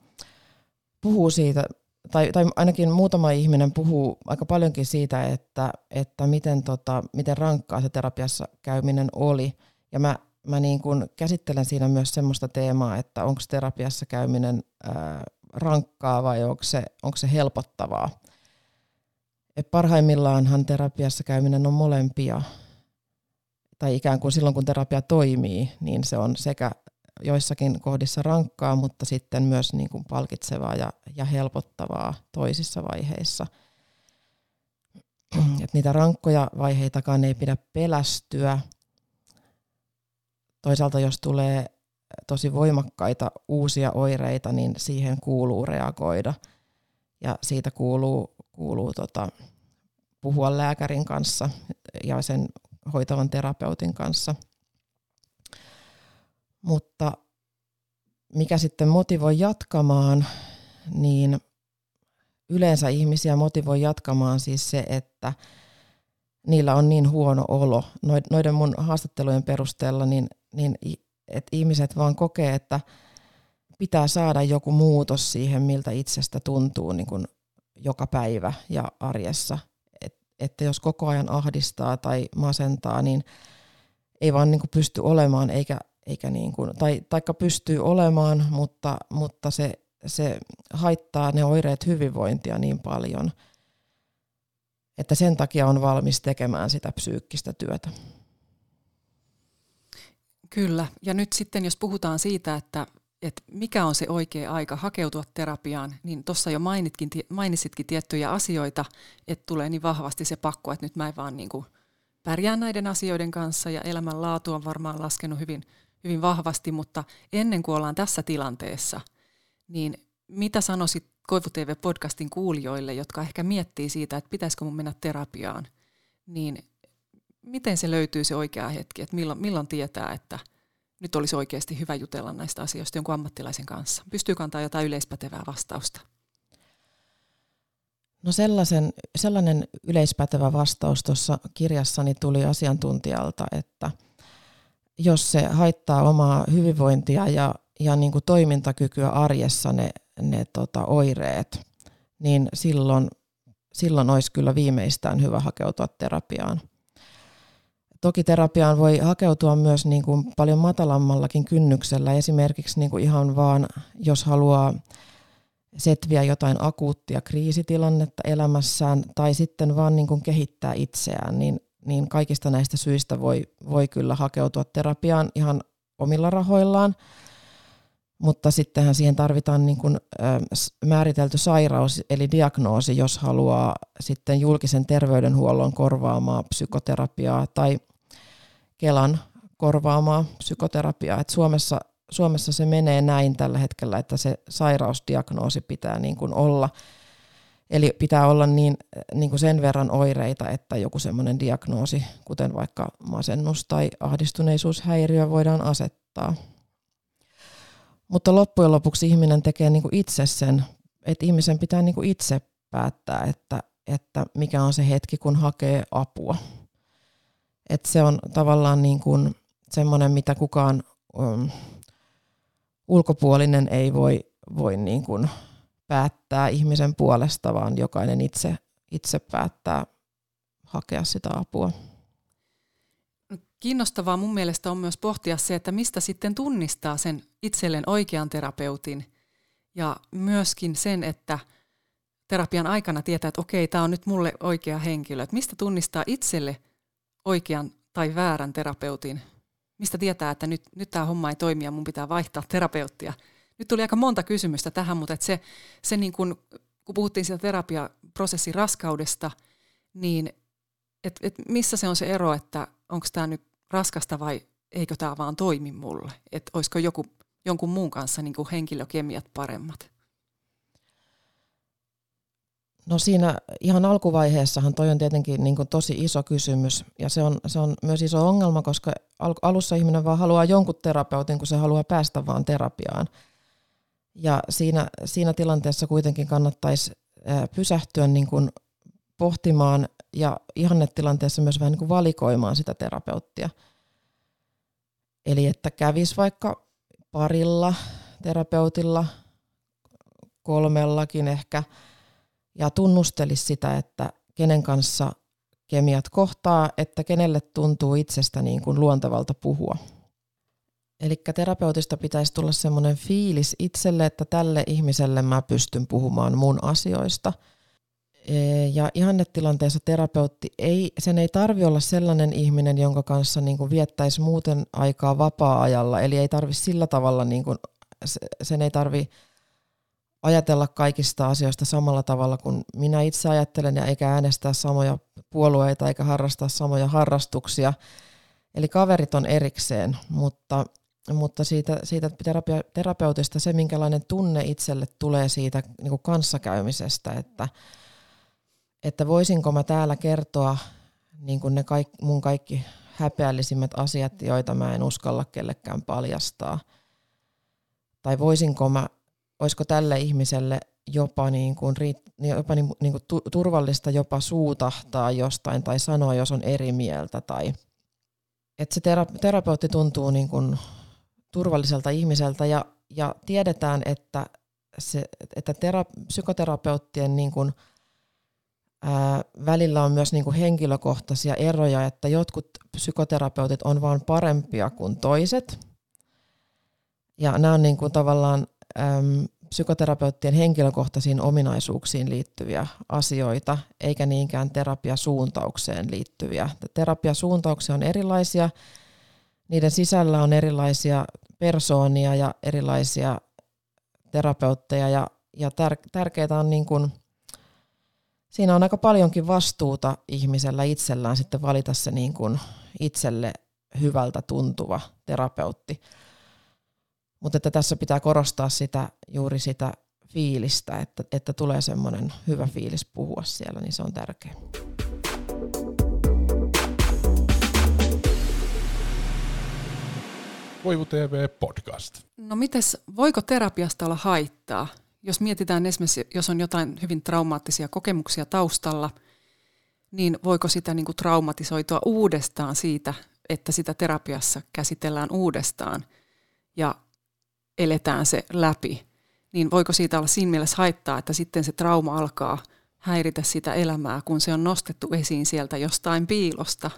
puhuu 1.01 1.31
siitä, 1.31 1.65
tai, 2.11 2.33
tai 2.33 2.45
ainakin 2.57 2.91
muutama 2.91 3.31
ihminen 3.31 3.73
puhuu 3.73 4.19
aika 4.27 4.45
paljonkin 4.45 4.87
siitä, 4.87 5.25
että, 5.25 5.73
että 5.91 6.27
miten, 6.27 6.63
tota, 6.63 7.03
miten 7.13 7.39
rankkaa 7.39 7.81
se 7.81 7.89
terapiassa 7.89 8.49
käyminen 8.63 9.09
oli. 9.13 9.53
Ja 9.93 9.99
mä, 10.01 10.17
mä 10.47 10.61
niin 10.61 10.81
kun 10.81 11.09
käsittelen 11.17 11.65
siinä 11.65 11.89
myös 11.89 12.11
semmoista 12.11 12.49
teemaa, 12.49 12.97
että 12.97 13.25
onko 13.25 13.41
terapiassa 13.49 14.07
käyminen 14.07 14.63
ää, 14.85 15.25
rankkaa 15.53 16.23
vai 16.23 16.45
onko 16.45 16.63
se, 16.63 16.83
onko 17.03 17.17
se 17.17 17.33
helpottavaa. 17.33 18.11
Et 19.57 19.71
parhaimmillaanhan 19.71 20.67
terapiassa 20.67 21.25
käyminen 21.25 21.67
on 21.67 21.73
molempia 21.73 22.43
tai 23.79 23.95
ikään 23.95 24.21
kuin 24.21 24.33
silloin 24.33 24.55
kun 24.55 24.65
terapia 24.65 25.03
toimii, 25.03 25.73
niin 25.81 26.05
se 26.05 26.19
on 26.19 26.37
sekä 26.37 26.71
joissakin 27.21 27.81
kohdissa 27.81 28.23
rankkaa, 28.23 28.77
mutta 28.77 29.05
sitten 29.05 29.43
myös 29.43 29.73
niin 29.73 29.89
kuin 29.89 30.05
palkitsevaa 30.05 30.75
ja, 30.75 30.93
ja 31.17 31.25
helpottavaa 31.25 32.15
toisissa 32.33 32.83
vaiheissa. 32.83 33.47
Et 35.65 35.75
niitä 35.75 35.93
rankkoja 35.93 36.51
vaiheitakaan 36.59 37.25
ei 37.25 37.35
pidä 37.35 37.57
pelästyä. 37.73 38.59
Toisaalta 40.63 41.01
jos 41.01 41.21
tulee 41.21 41.67
tosi 42.27 42.53
voimakkaita 42.53 43.31
uusia 43.49 43.93
oireita, 43.93 44.53
niin 44.53 44.75
siihen 44.77 45.21
kuuluu 45.21 45.67
reagoida. 45.67 46.35
Ja 47.21 47.39
siitä 47.43 47.71
kuuluu, 47.71 48.35
kuuluu 48.53 48.93
tota, 48.93 49.29
puhua 50.21 50.57
lääkärin 50.57 51.05
kanssa 51.05 51.51
ja 52.05 52.23
sen 52.23 52.49
hoitavan 52.93 53.31
terapeutin 53.31 53.95
kanssa. 53.95 54.35
Mutta 56.63 57.13
mikä 58.35 58.59
sitten 58.59 58.89
motivoi 58.89 59.39
jatkamaan, 59.39 60.27
niin 60.95 61.41
yleensä 62.49 62.89
ihmisiä 62.89 63.37
motivoi 63.37 63.81
jatkamaan 63.81 64.41
siis 64.41 64.71
se, 64.71 64.85
että 64.89 65.33
niillä 66.47 66.75
on 66.75 66.89
niin 66.89 67.11
huono 67.11 67.45
olo. 67.49 67.85
Noiden 68.31 68.55
mun 68.55 68.75
haastattelujen 68.77 69.43
perusteella, 69.43 70.07
niin, 70.07 70.29
niin 70.55 70.75
että 71.29 71.57
ihmiset 71.57 71.97
vaan 71.97 72.17
kokee, 72.17 72.55
että 72.55 72.81
pitää 73.79 74.09
saada 74.09 74.43
joku 74.43 74.73
muutos 74.73 75.33
siihen, 75.33 75.63
miltä 75.63 75.91
itsestä 75.91 76.41
tuntuu 76.41 76.93
niin 76.93 77.07
kuin 77.07 77.25
joka 77.77 78.07
päivä 78.07 78.53
ja 78.69 78.85
arjessa– 79.01 79.59
että 80.43 80.65
jos 80.65 80.81
koko 80.81 81.09
ajan 81.09 81.31
ahdistaa 81.31 81.97
tai 81.97 82.29
masentaa, 82.37 83.03
niin 83.03 83.25
ei 84.21 84.33
vaan 84.33 84.51
niin 84.51 84.61
kuin 84.61 84.71
pysty 84.71 85.01
olemaan, 85.01 85.51
eikä, 85.51 85.79
eikä 86.07 86.31
niin 86.31 86.53
kuin, 86.53 86.71
tai 86.79 87.03
taikka 87.09 87.35
pystyy 87.35 87.79
olemaan, 87.79 88.47
mutta, 88.51 88.97
mutta 89.11 89.51
se, 89.51 89.73
se 90.07 90.39
haittaa 90.73 91.33
ne 91.33 91.45
oireet 91.45 91.87
hyvinvointia 91.87 92.59
niin 92.59 92.79
paljon, 92.79 93.31
että 94.99 95.15
sen 95.15 95.37
takia 95.37 95.67
on 95.67 95.81
valmis 95.81 96.21
tekemään 96.21 96.71
sitä 96.71 96.93
psyykkistä 96.93 97.53
työtä. 97.53 97.91
Kyllä, 100.51 100.87
ja 101.03 101.15
nyt 101.15 101.33
sitten 101.33 101.65
jos 101.65 101.77
puhutaan 101.77 102.19
siitä, 102.19 102.55
että 102.55 102.87
että 103.23 103.43
mikä 103.53 103.87
on 103.87 103.95
se 103.95 104.07
oikea 104.09 104.53
aika 104.53 104.77
hakeutua 104.77 105.23
terapiaan, 105.35 105.95
niin 106.03 106.25
tuossa 106.25 106.51
jo 106.51 106.59
mainitkin, 106.59 107.09
mainitsitkin 107.29 107.87
tiettyjä 107.87 108.31
asioita, 108.31 108.85
että 109.29 109.43
tulee 109.47 109.69
niin 109.69 109.83
vahvasti 109.83 110.25
se 110.25 110.37
pakko, 110.37 110.73
että 110.73 110.87
nyt 110.87 110.97
mä 110.97 111.09
en 111.09 111.17
vaan 111.17 111.37
niin 111.37 111.49
kuin 111.49 111.65
pärjää 112.23 112.57
näiden 112.57 112.87
asioiden 112.87 113.31
kanssa 113.31 113.71
ja 113.71 113.81
elämänlaatu 113.81 114.53
on 114.53 114.65
varmaan 114.65 115.03
laskenut 115.03 115.41
hyvin, 115.41 115.63
hyvin 116.05 116.23
vahvasti, 116.23 116.73
mutta 116.73 117.05
ennen 117.33 117.63
kuin 117.63 117.77
ollaan 117.77 117.95
tässä 117.95 118.23
tilanteessa, 118.23 119.01
niin 119.69 119.95
mitä 120.29 120.61
sanoisit 120.61 121.07
Koivu 121.27 121.47
TV-podcastin 121.53 122.29
kuulijoille, 122.31 122.95
jotka 122.95 123.23
ehkä 123.23 123.43
miettii 123.43 123.89
siitä, 123.89 124.17
että 124.17 124.31
pitäisikö 124.31 124.65
mun 124.65 124.77
mennä 124.77 124.95
terapiaan, 125.01 125.67
niin 126.27 126.59
miten 127.43 127.77
se 127.77 127.91
löytyy 127.91 128.25
se 128.25 128.37
oikea 128.37 128.69
hetki, 128.69 129.03
että 129.03 129.17
milloin, 129.17 129.39
milloin 129.39 129.67
tietää, 129.67 130.13
että– 130.13 130.39
nyt 131.03 131.17
olisi 131.17 131.37
oikeasti 131.37 131.81
hyvä 131.81 131.95
jutella 131.95 132.33
näistä 132.33 132.63
asioista 132.63 132.99
jonkun 132.99 133.15
ammattilaisen 133.15 133.67
kanssa? 133.67 134.03
Pystyykö 134.11 134.43
antaa 134.43 134.61
jotain 134.61 134.87
yleispätevää 134.87 135.43
vastausta? 135.47 136.01
No 138.23 138.33
sellaisen, 138.33 138.93
sellainen 139.19 139.69
yleispätevä 139.83 140.53
vastaus 140.53 141.03
tuossa 141.03 141.39
kirjassani 141.55 142.15
tuli 142.15 142.45
asiantuntijalta, 142.45 143.47
että 143.53 143.91
jos 145.05 145.33
se 145.33 145.47
haittaa 145.47 146.09
omaa 146.09 146.45
hyvinvointia 146.53 147.29
ja, 147.29 147.55
ja 147.81 147.97
niin 147.97 148.13
kuin 148.13 148.25
toimintakykyä 148.27 149.09
arjessa 149.09 149.73
ne, 149.73 149.91
ne 150.21 150.45
tota, 150.53 150.85
oireet, 150.85 151.61
niin 152.19 152.49
silloin, 152.55 153.09
silloin 153.73 154.11
olisi 154.11 154.33
kyllä 154.33 154.55
viimeistään 154.55 155.23
hyvä 155.23 155.41
hakeutua 155.41 155.89
terapiaan. 155.89 156.61
Toki 158.01 158.25
terapiaan 158.25 158.79
voi 158.79 158.99
hakeutua 158.99 159.57
myös 159.57 159.87
niin 159.87 160.03
kuin 160.03 160.25
paljon 160.37 160.59
matalammallakin 160.59 161.45
kynnyksellä, 161.45 162.13
esimerkiksi 162.13 162.81
niin 162.81 162.91
kuin 162.91 163.05
ihan 163.05 163.37
vaan, 163.37 163.67
jos 163.95 164.25
haluaa 164.25 164.75
setviä 165.77 166.23
jotain 166.23 166.57
akuuttia 166.61 167.21
kriisitilannetta 167.21 168.23
elämässään 168.27 169.05
tai 169.15 169.35
sitten 169.35 169.77
vaan 169.77 169.97
niin 169.97 170.07
kuin 170.07 170.23
kehittää 170.23 170.73
itseään, 170.75 171.39
niin, 171.39 171.61
niin 171.85 172.09
kaikista 172.09 172.51
näistä 172.51 172.77
syistä 172.77 173.21
voi, 173.21 173.43
voi 173.71 173.89
kyllä 173.89 174.15
hakeutua 174.15 174.65
terapiaan 174.65 175.31
ihan 175.35 175.61
omilla 175.99 176.31
rahoillaan, 176.31 176.97
mutta 178.19 178.51
sittenhän 178.51 178.95
siihen 178.95 179.17
tarvitaan 179.17 179.67
niin 179.67 179.79
kuin, 179.79 179.99
määritelty 180.85 181.39
sairaus 181.39 182.03
eli 182.11 182.31
diagnoosi, 182.31 182.97
jos 182.97 183.19
haluaa 183.19 183.75
sitten 184.01 184.41
julkisen 184.41 184.87
terveydenhuollon 184.87 185.73
korvaamaa 185.73 186.43
psykoterapiaa 186.43 187.47
tai 187.47 187.79
Kelan 188.79 189.19
korvaamaa 189.57 190.25
psykoterapiaa. 190.39 191.21
Et 191.21 191.31
Suomessa, 191.31 191.81
Suomessa 192.11 192.53
se 192.53 192.67
menee 192.67 193.03
näin 193.03 193.37
tällä 193.37 193.59
hetkellä, 193.59 193.99
että 193.99 194.17
se 194.17 194.39
sairausdiagnoosi 194.49 195.61
pitää 195.61 195.99
niin 195.99 196.17
kuin 196.17 196.35
olla. 196.35 196.69
Eli 197.73 197.97
pitää 197.99 198.29
olla 198.29 198.47
niin, 198.47 198.77
niin 199.15 199.31
kuin 199.31 199.41
sen 199.41 199.63
verran 199.63 199.91
oireita, 199.91 200.51
että 200.51 200.77
joku 200.77 200.99
semmoinen 200.99 201.41
diagnoosi, 201.41 202.05
kuten 202.25 202.55
vaikka 202.55 202.89
masennus 203.05 203.65
tai 203.65 203.91
ahdistuneisuushäiriö 204.01 205.31
voidaan 205.31 205.61
asettaa. 205.61 206.35
Mutta 208.09 208.35
loppujen 208.35 208.73
lopuksi 208.73 209.07
ihminen 209.07 209.43
tekee 209.43 209.71
niin 209.71 209.83
kuin 209.83 209.95
itse 209.95 210.27
sen, 210.27 210.65
että 211.03 211.27
ihmisen 211.27 211.59
pitää 211.59 211.83
niin 211.83 211.95
kuin 211.95 212.09
itse 212.09 212.41
päättää, 212.71 213.25
että, 213.25 213.61
että 213.87 214.27
mikä 214.35 214.63
on 214.63 214.73
se 214.73 214.89
hetki, 214.89 215.17
kun 215.17 215.37
hakee 215.37 215.83
apua. 215.91 216.37
Että 217.69 217.89
se 217.89 218.03
on 218.03 218.19
tavallaan 218.33 218.83
niin 218.83 219.01
kuin 219.01 219.37
semmoinen, 219.71 220.11
mitä 220.11 220.35
kukaan 220.35 220.83
um, 221.19 221.51
ulkopuolinen 222.89 223.69
ei 223.69 223.93
voi, 223.93 224.21
voi 224.57 224.77
niin 224.77 225.03
kuin 225.03 225.29
päättää 225.93 226.49
ihmisen 226.49 226.95
puolesta, 226.95 227.55
vaan 227.55 227.79
jokainen 227.79 228.21
itse, 228.21 228.59
itse 228.91 229.19
päättää 229.19 229.87
hakea 230.67 231.05
sitä 231.05 231.31
apua. 231.35 231.73
Kiinnostavaa 233.61 234.17
mun 234.17 234.35
mielestä 234.35 234.71
on 234.71 234.79
myös 234.79 234.99
pohtia 234.99 235.37
se, 235.37 235.55
että 235.55 235.73
mistä 235.73 236.01
sitten 236.01 236.35
tunnistaa 236.35 236.97
sen 236.97 237.23
itselleen 237.43 237.85
oikean 237.87 238.31
terapeutin 238.31 239.13
ja 239.75 239.97
myöskin 240.11 240.77
sen, 240.77 241.05
että 241.05 241.39
terapian 242.29 242.67
aikana 242.67 243.03
tietää, 243.03 243.29
että 243.29 243.41
okei, 243.41 243.69
tämä 243.69 243.85
on 243.85 243.91
nyt 243.91 244.07
mulle 244.07 244.33
oikea 244.41 244.79
henkilö. 244.79 245.23
Että 245.23 245.37
mistä 245.37 245.57
tunnistaa 245.57 246.05
itselle 246.07 246.57
oikean 247.25 247.71
tai 247.93 248.15
väärän 248.15 248.53
terapeutin? 248.53 249.21
Mistä 249.79 249.99
tietää, 249.99 250.31
että 250.31 250.47
nyt, 250.47 250.63
nyt 250.77 250.91
tämä 250.91 251.05
homma 251.05 251.31
ei 251.31 251.37
toimi 251.37 251.65
ja 251.65 251.71
mun 251.71 251.85
pitää 251.85 252.09
vaihtaa 252.09 252.43
terapeuttia? 252.49 253.13
Nyt 253.63 253.69
tuli 253.69 253.83
aika 253.83 253.97
monta 253.97 254.23
kysymystä 254.23 254.71
tähän, 254.71 254.97
mutta 254.97 255.15
että 255.15 255.27
se, 255.27 255.41
se 255.83 255.97
niin 255.97 256.13
kun, 256.13 256.39
kun 256.85 256.95
puhuttiin 256.95 257.25
siitä 257.25 257.43
terapiaprosessin 257.43 258.55
raskaudesta, 258.55 259.31
niin 259.95 260.33
et, 261.05 261.21
et 261.23 261.35
missä 261.49 261.77
se 261.77 261.89
on 261.89 261.97
se 261.97 262.07
ero, 262.07 262.33
että 262.33 262.67
onko 262.89 263.07
tämä 263.13 263.27
nyt 263.27 263.43
raskasta 263.71 264.19
vai 264.19 264.41
eikö 264.73 264.95
tämä 264.99 265.15
vaan 265.19 265.37
toimi 265.37 265.73
mulle? 265.73 266.13
Että 266.33 266.51
olisiko 266.55 266.79
joku, 266.79 267.07
jonkun 267.45 267.69
muun 267.69 267.91
kanssa 267.91 268.23
niin 268.23 268.35
kuin 268.35 268.49
henkilökemiat 268.53 269.25
paremmat? 269.35 269.91
No 272.87 272.99
siinä 272.99 273.39
ihan 273.61 273.85
alkuvaiheessahan 273.85 274.75
toi 274.75 274.91
on 274.91 274.99
tietenkin 274.99 275.45
niin 275.45 275.57
kuin 275.57 275.69
tosi 275.69 275.95
iso 275.99 276.23
kysymys 276.23 276.85
ja 276.99 277.09
se 277.09 277.23
on, 277.23 277.41
se 277.47 277.59
on 277.59 277.75
myös 277.83 278.03
iso 278.03 278.29
ongelma, 278.29 278.63
koska 278.63 278.93
al- 279.19 279.35
alussa 279.43 279.77
ihminen 279.77 280.05
vaan 280.05 280.19
haluaa 280.19 280.45
jonkun 280.45 280.75
terapeutin, 280.83 281.39
kun 281.39 281.47
se 281.47 281.57
haluaa 281.57 281.85
päästä 281.85 282.27
vaan 282.27 282.45
terapiaan. 282.45 283.07
Ja 284.15 284.43
siinä, 284.49 284.89
siinä 285.05 285.33
tilanteessa 285.33 285.87
kuitenkin 285.87 286.27
kannattaisi 286.27 286.93
pysähtyä 287.55 288.07
niin 288.07 288.27
kuin 288.27 288.51
pohtimaan 289.19 289.89
ja 290.17 290.41
ihannetilanteessa 290.57 291.43
myös 291.43 291.61
vähän 291.61 291.73
niin 291.73 291.79
kuin 291.79 291.89
valikoimaan 291.89 292.57
sitä 292.57 292.75
terapeuttia. 292.75 293.51
Eli 295.27 295.47
että 295.47 295.71
kävisi 295.71 296.17
vaikka 296.17 296.67
parilla 297.13 297.75
terapeutilla, 298.23 299.05
kolmellakin 300.43 301.29
ehkä, 301.29 301.63
ja 302.55 302.71
tunnustelisi 302.71 303.45
sitä, 303.45 303.77
että 303.77 304.13
kenen 304.35 304.63
kanssa 304.63 305.13
kemiat 305.69 306.09
kohtaa, 306.09 306.71
että 306.77 307.05
kenelle 307.05 307.41
tuntuu 307.41 307.95
itsestä 307.95 308.43
niin 308.43 308.63
kuin 308.63 308.81
luontevalta 308.81 309.35
puhua. 309.35 309.77
Eli 311.03 311.17
terapeutista 311.35 311.97
pitäisi 311.97 312.35
tulla 312.35 312.53
semmoinen 312.53 312.97
fiilis 312.97 313.57
itselle, 313.59 314.07
että 314.07 314.25
tälle 314.25 314.65
ihmiselle 314.67 315.23
mä 315.23 315.43
pystyn 315.43 315.87
puhumaan 315.87 316.39
mun 316.39 316.65
asioista– 316.65 317.33
E, 318.27 318.67
ja 318.67 318.91
ihannetilanteessa 318.95 319.79
terapeutti 319.85 320.49
ei, 320.59 320.93
sen 320.99 321.19
ei 321.19 321.29
tarvi 321.29 321.65
olla 321.65 321.81
sellainen 321.81 322.33
ihminen, 322.33 322.79
jonka 322.79 323.03
kanssa 323.03 323.41
niin 323.41 323.59
kuin 323.59 323.71
viettäisi 323.71 324.21
muuten 324.21 324.67
aikaa 324.73 325.19
vapaa-ajalla. 325.19 326.01
Eli 326.01 326.19
ei 326.19 326.29
tarvi 326.29 326.53
sillä 326.53 326.87
tavalla, 326.87 327.25
niin 327.25 327.45
kuin, 327.45 327.59
sen 328.43 328.63
ei 328.63 328.71
tarvi 328.71 329.11
ajatella 330.23 330.69
kaikista 330.69 331.27
asioista 331.27 331.65
samalla 331.65 332.03
tavalla 332.03 332.37
kuin 332.39 332.65
minä 332.77 333.03
itse 333.03 333.29
ajattelen, 333.29 333.77
ja 333.77 333.87
eikä 333.87 334.13
äänestää 334.13 334.53
samoja 334.53 334.99
puolueita 335.31 335.89
eikä 335.89 336.05
harrastaa 336.05 336.49
samoja 336.49 336.87
harrastuksia. 336.87 337.73
Eli 338.55 338.69
kaverit 338.69 339.15
on 339.15 339.27
erikseen, 339.27 339.97
mutta, 340.09 340.65
mutta 341.13 341.45
siitä, 341.45 341.79
siitä 341.85 342.11
terapia, 342.25 342.61
terapeutista 342.75 343.41
se, 343.41 343.53
minkälainen 343.53 344.05
tunne 344.09 344.43
itselle 344.45 344.87
tulee 344.99 345.29
siitä 345.29 345.63
niin 345.81 345.91
kuin 345.91 346.03
kanssakäymisestä, 346.03 347.13
että– 347.13 347.49
että 348.83 349.07
voisinko 349.07 349.53
mä 349.53 349.63
täällä 349.63 349.97
kertoa 349.97 350.57
niin 351.21 351.41
kuin 351.41 351.55
ne 351.55 351.65
kaik, 351.65 351.89
mun 352.03 352.21
kaikki 352.21 352.65
häpeällisimmät 352.95 353.71
asiat, 353.77 354.23
joita 354.23 354.55
mä 354.55 354.75
en 354.75 354.83
uskalla 354.83 355.25
kellekään 355.25 355.83
paljastaa. 355.83 356.61
Tai 358.03 358.19
voisinko 358.19 358.69
mä, 358.69 358.87
olisiko 359.39 359.65
tälle 359.65 359.99
ihmiselle 359.99 360.61
jopa, 360.87 361.31
niin 361.31 361.55
kuin, 361.55 361.77
jopa 362.19 362.55
niin, 362.55 362.69
niin 362.81 362.93
kuin 362.93 363.05
turvallista 363.33 363.91
jopa 363.91 364.21
suutahtaa 364.21 365.11
jostain 365.11 365.63
tai 365.63 365.79
sanoa, 365.79 366.15
jos 366.15 366.33
on 366.33 366.43
eri 366.43 366.73
mieltä. 366.73 367.21
Tai, 367.21 367.53
että 368.59 368.75
se 368.75 368.81
terapeutti 369.21 369.69
tuntuu 369.69 370.11
niin 370.11 370.29
kuin 370.29 370.59
turvalliselta 371.33 371.91
ihmiseltä 371.91 372.47
ja, 372.47 372.65
ja 372.91 373.15
tiedetään, 373.27 373.83
että, 373.85 374.27
se, 374.79 375.05
että 375.37 375.55
tera, 375.55 375.85
psykoterapeuttien 376.09 377.17
niin 377.17 377.31
kuin– 377.31 377.53
ää, 378.83 379.23
välillä 379.47 379.85
on 379.85 379.93
myös 379.93 380.13
niin 380.13 380.25
kuin 380.25 380.37
henkilökohtaisia 380.37 381.35
eroja, 381.35 381.85
että 381.85 382.09
jotkut 382.09 382.49
psykoterapeutit 382.77 383.63
on 383.63 383.81
vain 383.81 384.01
parempia 384.01 384.71
kuin 384.71 384.97
toiset. 384.97 385.59
Ja 387.19 387.39
nämä 387.39 387.55
on 387.55 387.63
niin 387.63 387.77
kuin 387.77 387.93
tavallaan 387.93 388.47
äm, 388.79 389.27
psykoterapeuttien 389.49 390.35
henkilökohtaisiin 390.35 391.21
ominaisuuksiin 391.21 392.11
liittyviä 392.11 392.67
asioita, 392.89 393.59
eikä 393.81 394.07
niinkään 394.07 394.51
terapiasuuntaukseen 394.51 395.91
liittyviä. 395.91 396.51
Terapiasuuntauksia 396.75 397.75
on 397.75 397.83
erilaisia, 397.83 398.51
niiden 399.49 399.71
sisällä 399.71 400.23
on 400.23 400.33
erilaisia 400.33 401.05
persoonia 401.43 402.15
ja 402.15 402.35
erilaisia 402.43 403.21
terapeutteja, 404.11 404.89
ja, 404.89 405.07
ja 405.37 405.51
tär, 405.51 405.77
tärkeää 405.93 406.39
on 406.41 406.51
niin 406.51 406.67
kuin– 406.67 406.89
siinä 408.33 408.55
on 408.57 408.63
aika 408.63 408.77
paljonkin 408.77 409.27
vastuuta 409.27 409.99
ihmisellä 410.09 410.63
itsellään 410.63 411.17
sitten 411.17 411.43
valita 411.43 411.75
se 411.75 411.91
niin 411.91 412.15
kuin 412.15 412.41
itselle 412.81 413.33
hyvältä 413.81 414.23
tuntuva 414.23 414.81
terapeutti. 415.07 415.81
Mutta 417.21 417.37
että 417.37 417.51
tässä 417.51 417.77
pitää 417.77 418.01
korostaa 418.01 418.49
sitä, 418.49 418.89
juuri 419.09 419.39
sitä 419.39 419.73
fiilistä, 420.07 420.79
että, 420.79 421.05
että 421.13 421.33
tulee 421.33 421.61
semmoinen 421.61 422.13
hyvä 422.27 422.47
fiilis 422.47 422.85
puhua 422.85 423.23
siellä, 423.25 423.61
niin 423.61 423.73
se 423.73 423.83
on 423.83 423.93
tärkeää. 423.93 424.35
Voivu 430.65 430.85
TV 430.85 431.29
podcast. 431.41 432.03
No 432.17 432.37
mites, 432.37 432.79
voiko 432.97 433.23
terapiasta 433.23 433.85
olla 433.85 433.97
haittaa? 433.97 434.67
jos 435.03 435.21
mietitään 435.21 435.67
esimerkiksi, 435.67 436.07
jos 436.15 436.31
on 436.31 436.41
jotain 436.41 436.79
hyvin 436.83 437.03
traumaattisia 437.03 437.69
kokemuksia 437.69 438.27
taustalla, 438.27 438.91
niin 439.91 440.19
voiko 440.25 440.49
sitä 440.49 440.75
niin 440.75 440.85
kuin 440.85 440.97
traumatisoitua 440.97 441.81
uudestaan 441.85 442.57
siitä, 442.57 442.95
että 443.29 443.53
sitä 443.53 443.75
terapiassa 443.75 444.43
käsitellään 444.53 445.09
uudestaan 445.13 445.85
ja 446.57 446.75
eletään 447.59 448.07
se 448.07 448.25
läpi, 448.33 448.87
niin 449.33 449.51
voiko 449.51 449.73
siitä 449.73 449.99
olla 449.99 450.07
siinä 450.07 450.31
mielessä 450.31 450.57
haittaa, 450.57 450.99
että 450.99 451.13
sitten 451.13 451.45
se 451.45 451.53
trauma 451.53 451.99
alkaa 451.99 452.39
häiritä 452.79 453.23
sitä 453.23 453.55
elämää, 453.55 454.01
kun 454.05 454.21
se 454.21 454.33
on 454.33 454.45
nostettu 454.45 454.89
esiin 454.93 455.27
sieltä 455.27 455.57
jostain 455.57 456.07
piilosta. 456.07 456.71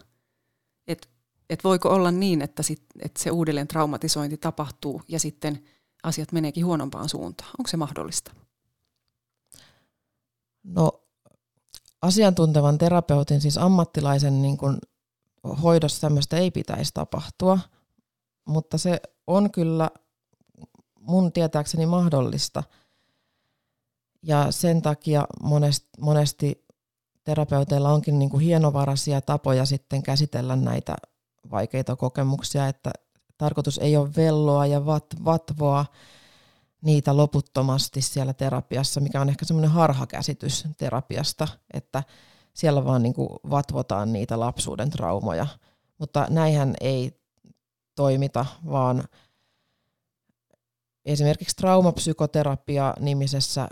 Et, 1.50 1.58
et 1.58 1.64
voiko 1.64 1.88
olla 1.88 2.10
niin, 2.10 2.42
että, 2.42 2.62
sit, 2.62 2.82
että 3.02 3.22
se 3.22 3.30
uudelleen 3.30 3.68
traumatisointi 3.68 4.36
tapahtuu 4.36 5.02
ja 5.08 5.20
sitten– 5.20 5.60
asiat 6.04 6.32
meneekin 6.32 6.66
huonompaan 6.66 7.08
suuntaan? 7.08 7.50
Onko 7.58 7.68
se 7.68 7.76
mahdollista? 7.76 8.32
No 10.64 10.92
asiantuntevan 12.02 12.78
terapeutin, 12.78 13.40
siis 13.40 13.58
ammattilaisen 13.58 14.42
niin 14.42 14.56
kuin 14.56 14.78
hoidossa 15.62 16.00
tämmöistä 16.00 16.36
ei 16.36 16.50
pitäisi 16.50 16.90
tapahtua, 16.94 17.58
mutta 18.44 18.78
se 18.78 19.00
on 19.26 19.50
kyllä 19.50 19.90
mun 21.00 21.32
tietääkseni 21.32 21.86
mahdollista. 21.86 22.62
Ja 24.22 24.52
sen 24.52 24.82
takia 24.82 25.26
monesti, 25.42 25.88
monesti 26.00 26.64
terapeuteilla 27.24 27.90
onkin 27.92 28.18
niin 28.18 28.40
hienovaraisia 28.40 29.20
tapoja 29.20 29.66
sitten 29.66 30.02
käsitellä 30.02 30.56
näitä 30.56 30.96
vaikeita 31.50 31.96
kokemuksia, 31.96 32.68
että 32.68 32.90
tarkoitus 33.38 33.78
ei 33.78 33.96
ole 33.96 34.10
velloa 34.16 34.66
ja 34.66 34.86
vat, 34.86 35.06
vatvoa 35.24 35.86
niitä 36.82 37.16
loputtomasti 37.16 38.02
siellä 38.02 38.32
terapiassa, 38.32 39.00
mikä 39.00 39.20
on 39.20 39.28
ehkä 39.28 39.44
semmoinen 39.44 39.70
harhakäsitys 39.70 40.64
terapiasta, 40.76 41.48
että 41.72 42.02
siellä 42.54 42.84
vaan 42.84 43.02
niin 43.02 43.14
kuin 43.14 43.28
vatvotaan 43.50 44.12
niitä 44.12 44.40
lapsuuden 44.40 44.90
traumoja. 44.90 45.46
Mutta 45.98 46.26
näinhän 46.30 46.74
ei 46.80 47.20
toimita, 47.94 48.46
vaan 48.70 49.04
esimerkiksi 51.04 51.56
traumapsykoterapia 51.56 52.94
nimisessä 53.00 53.68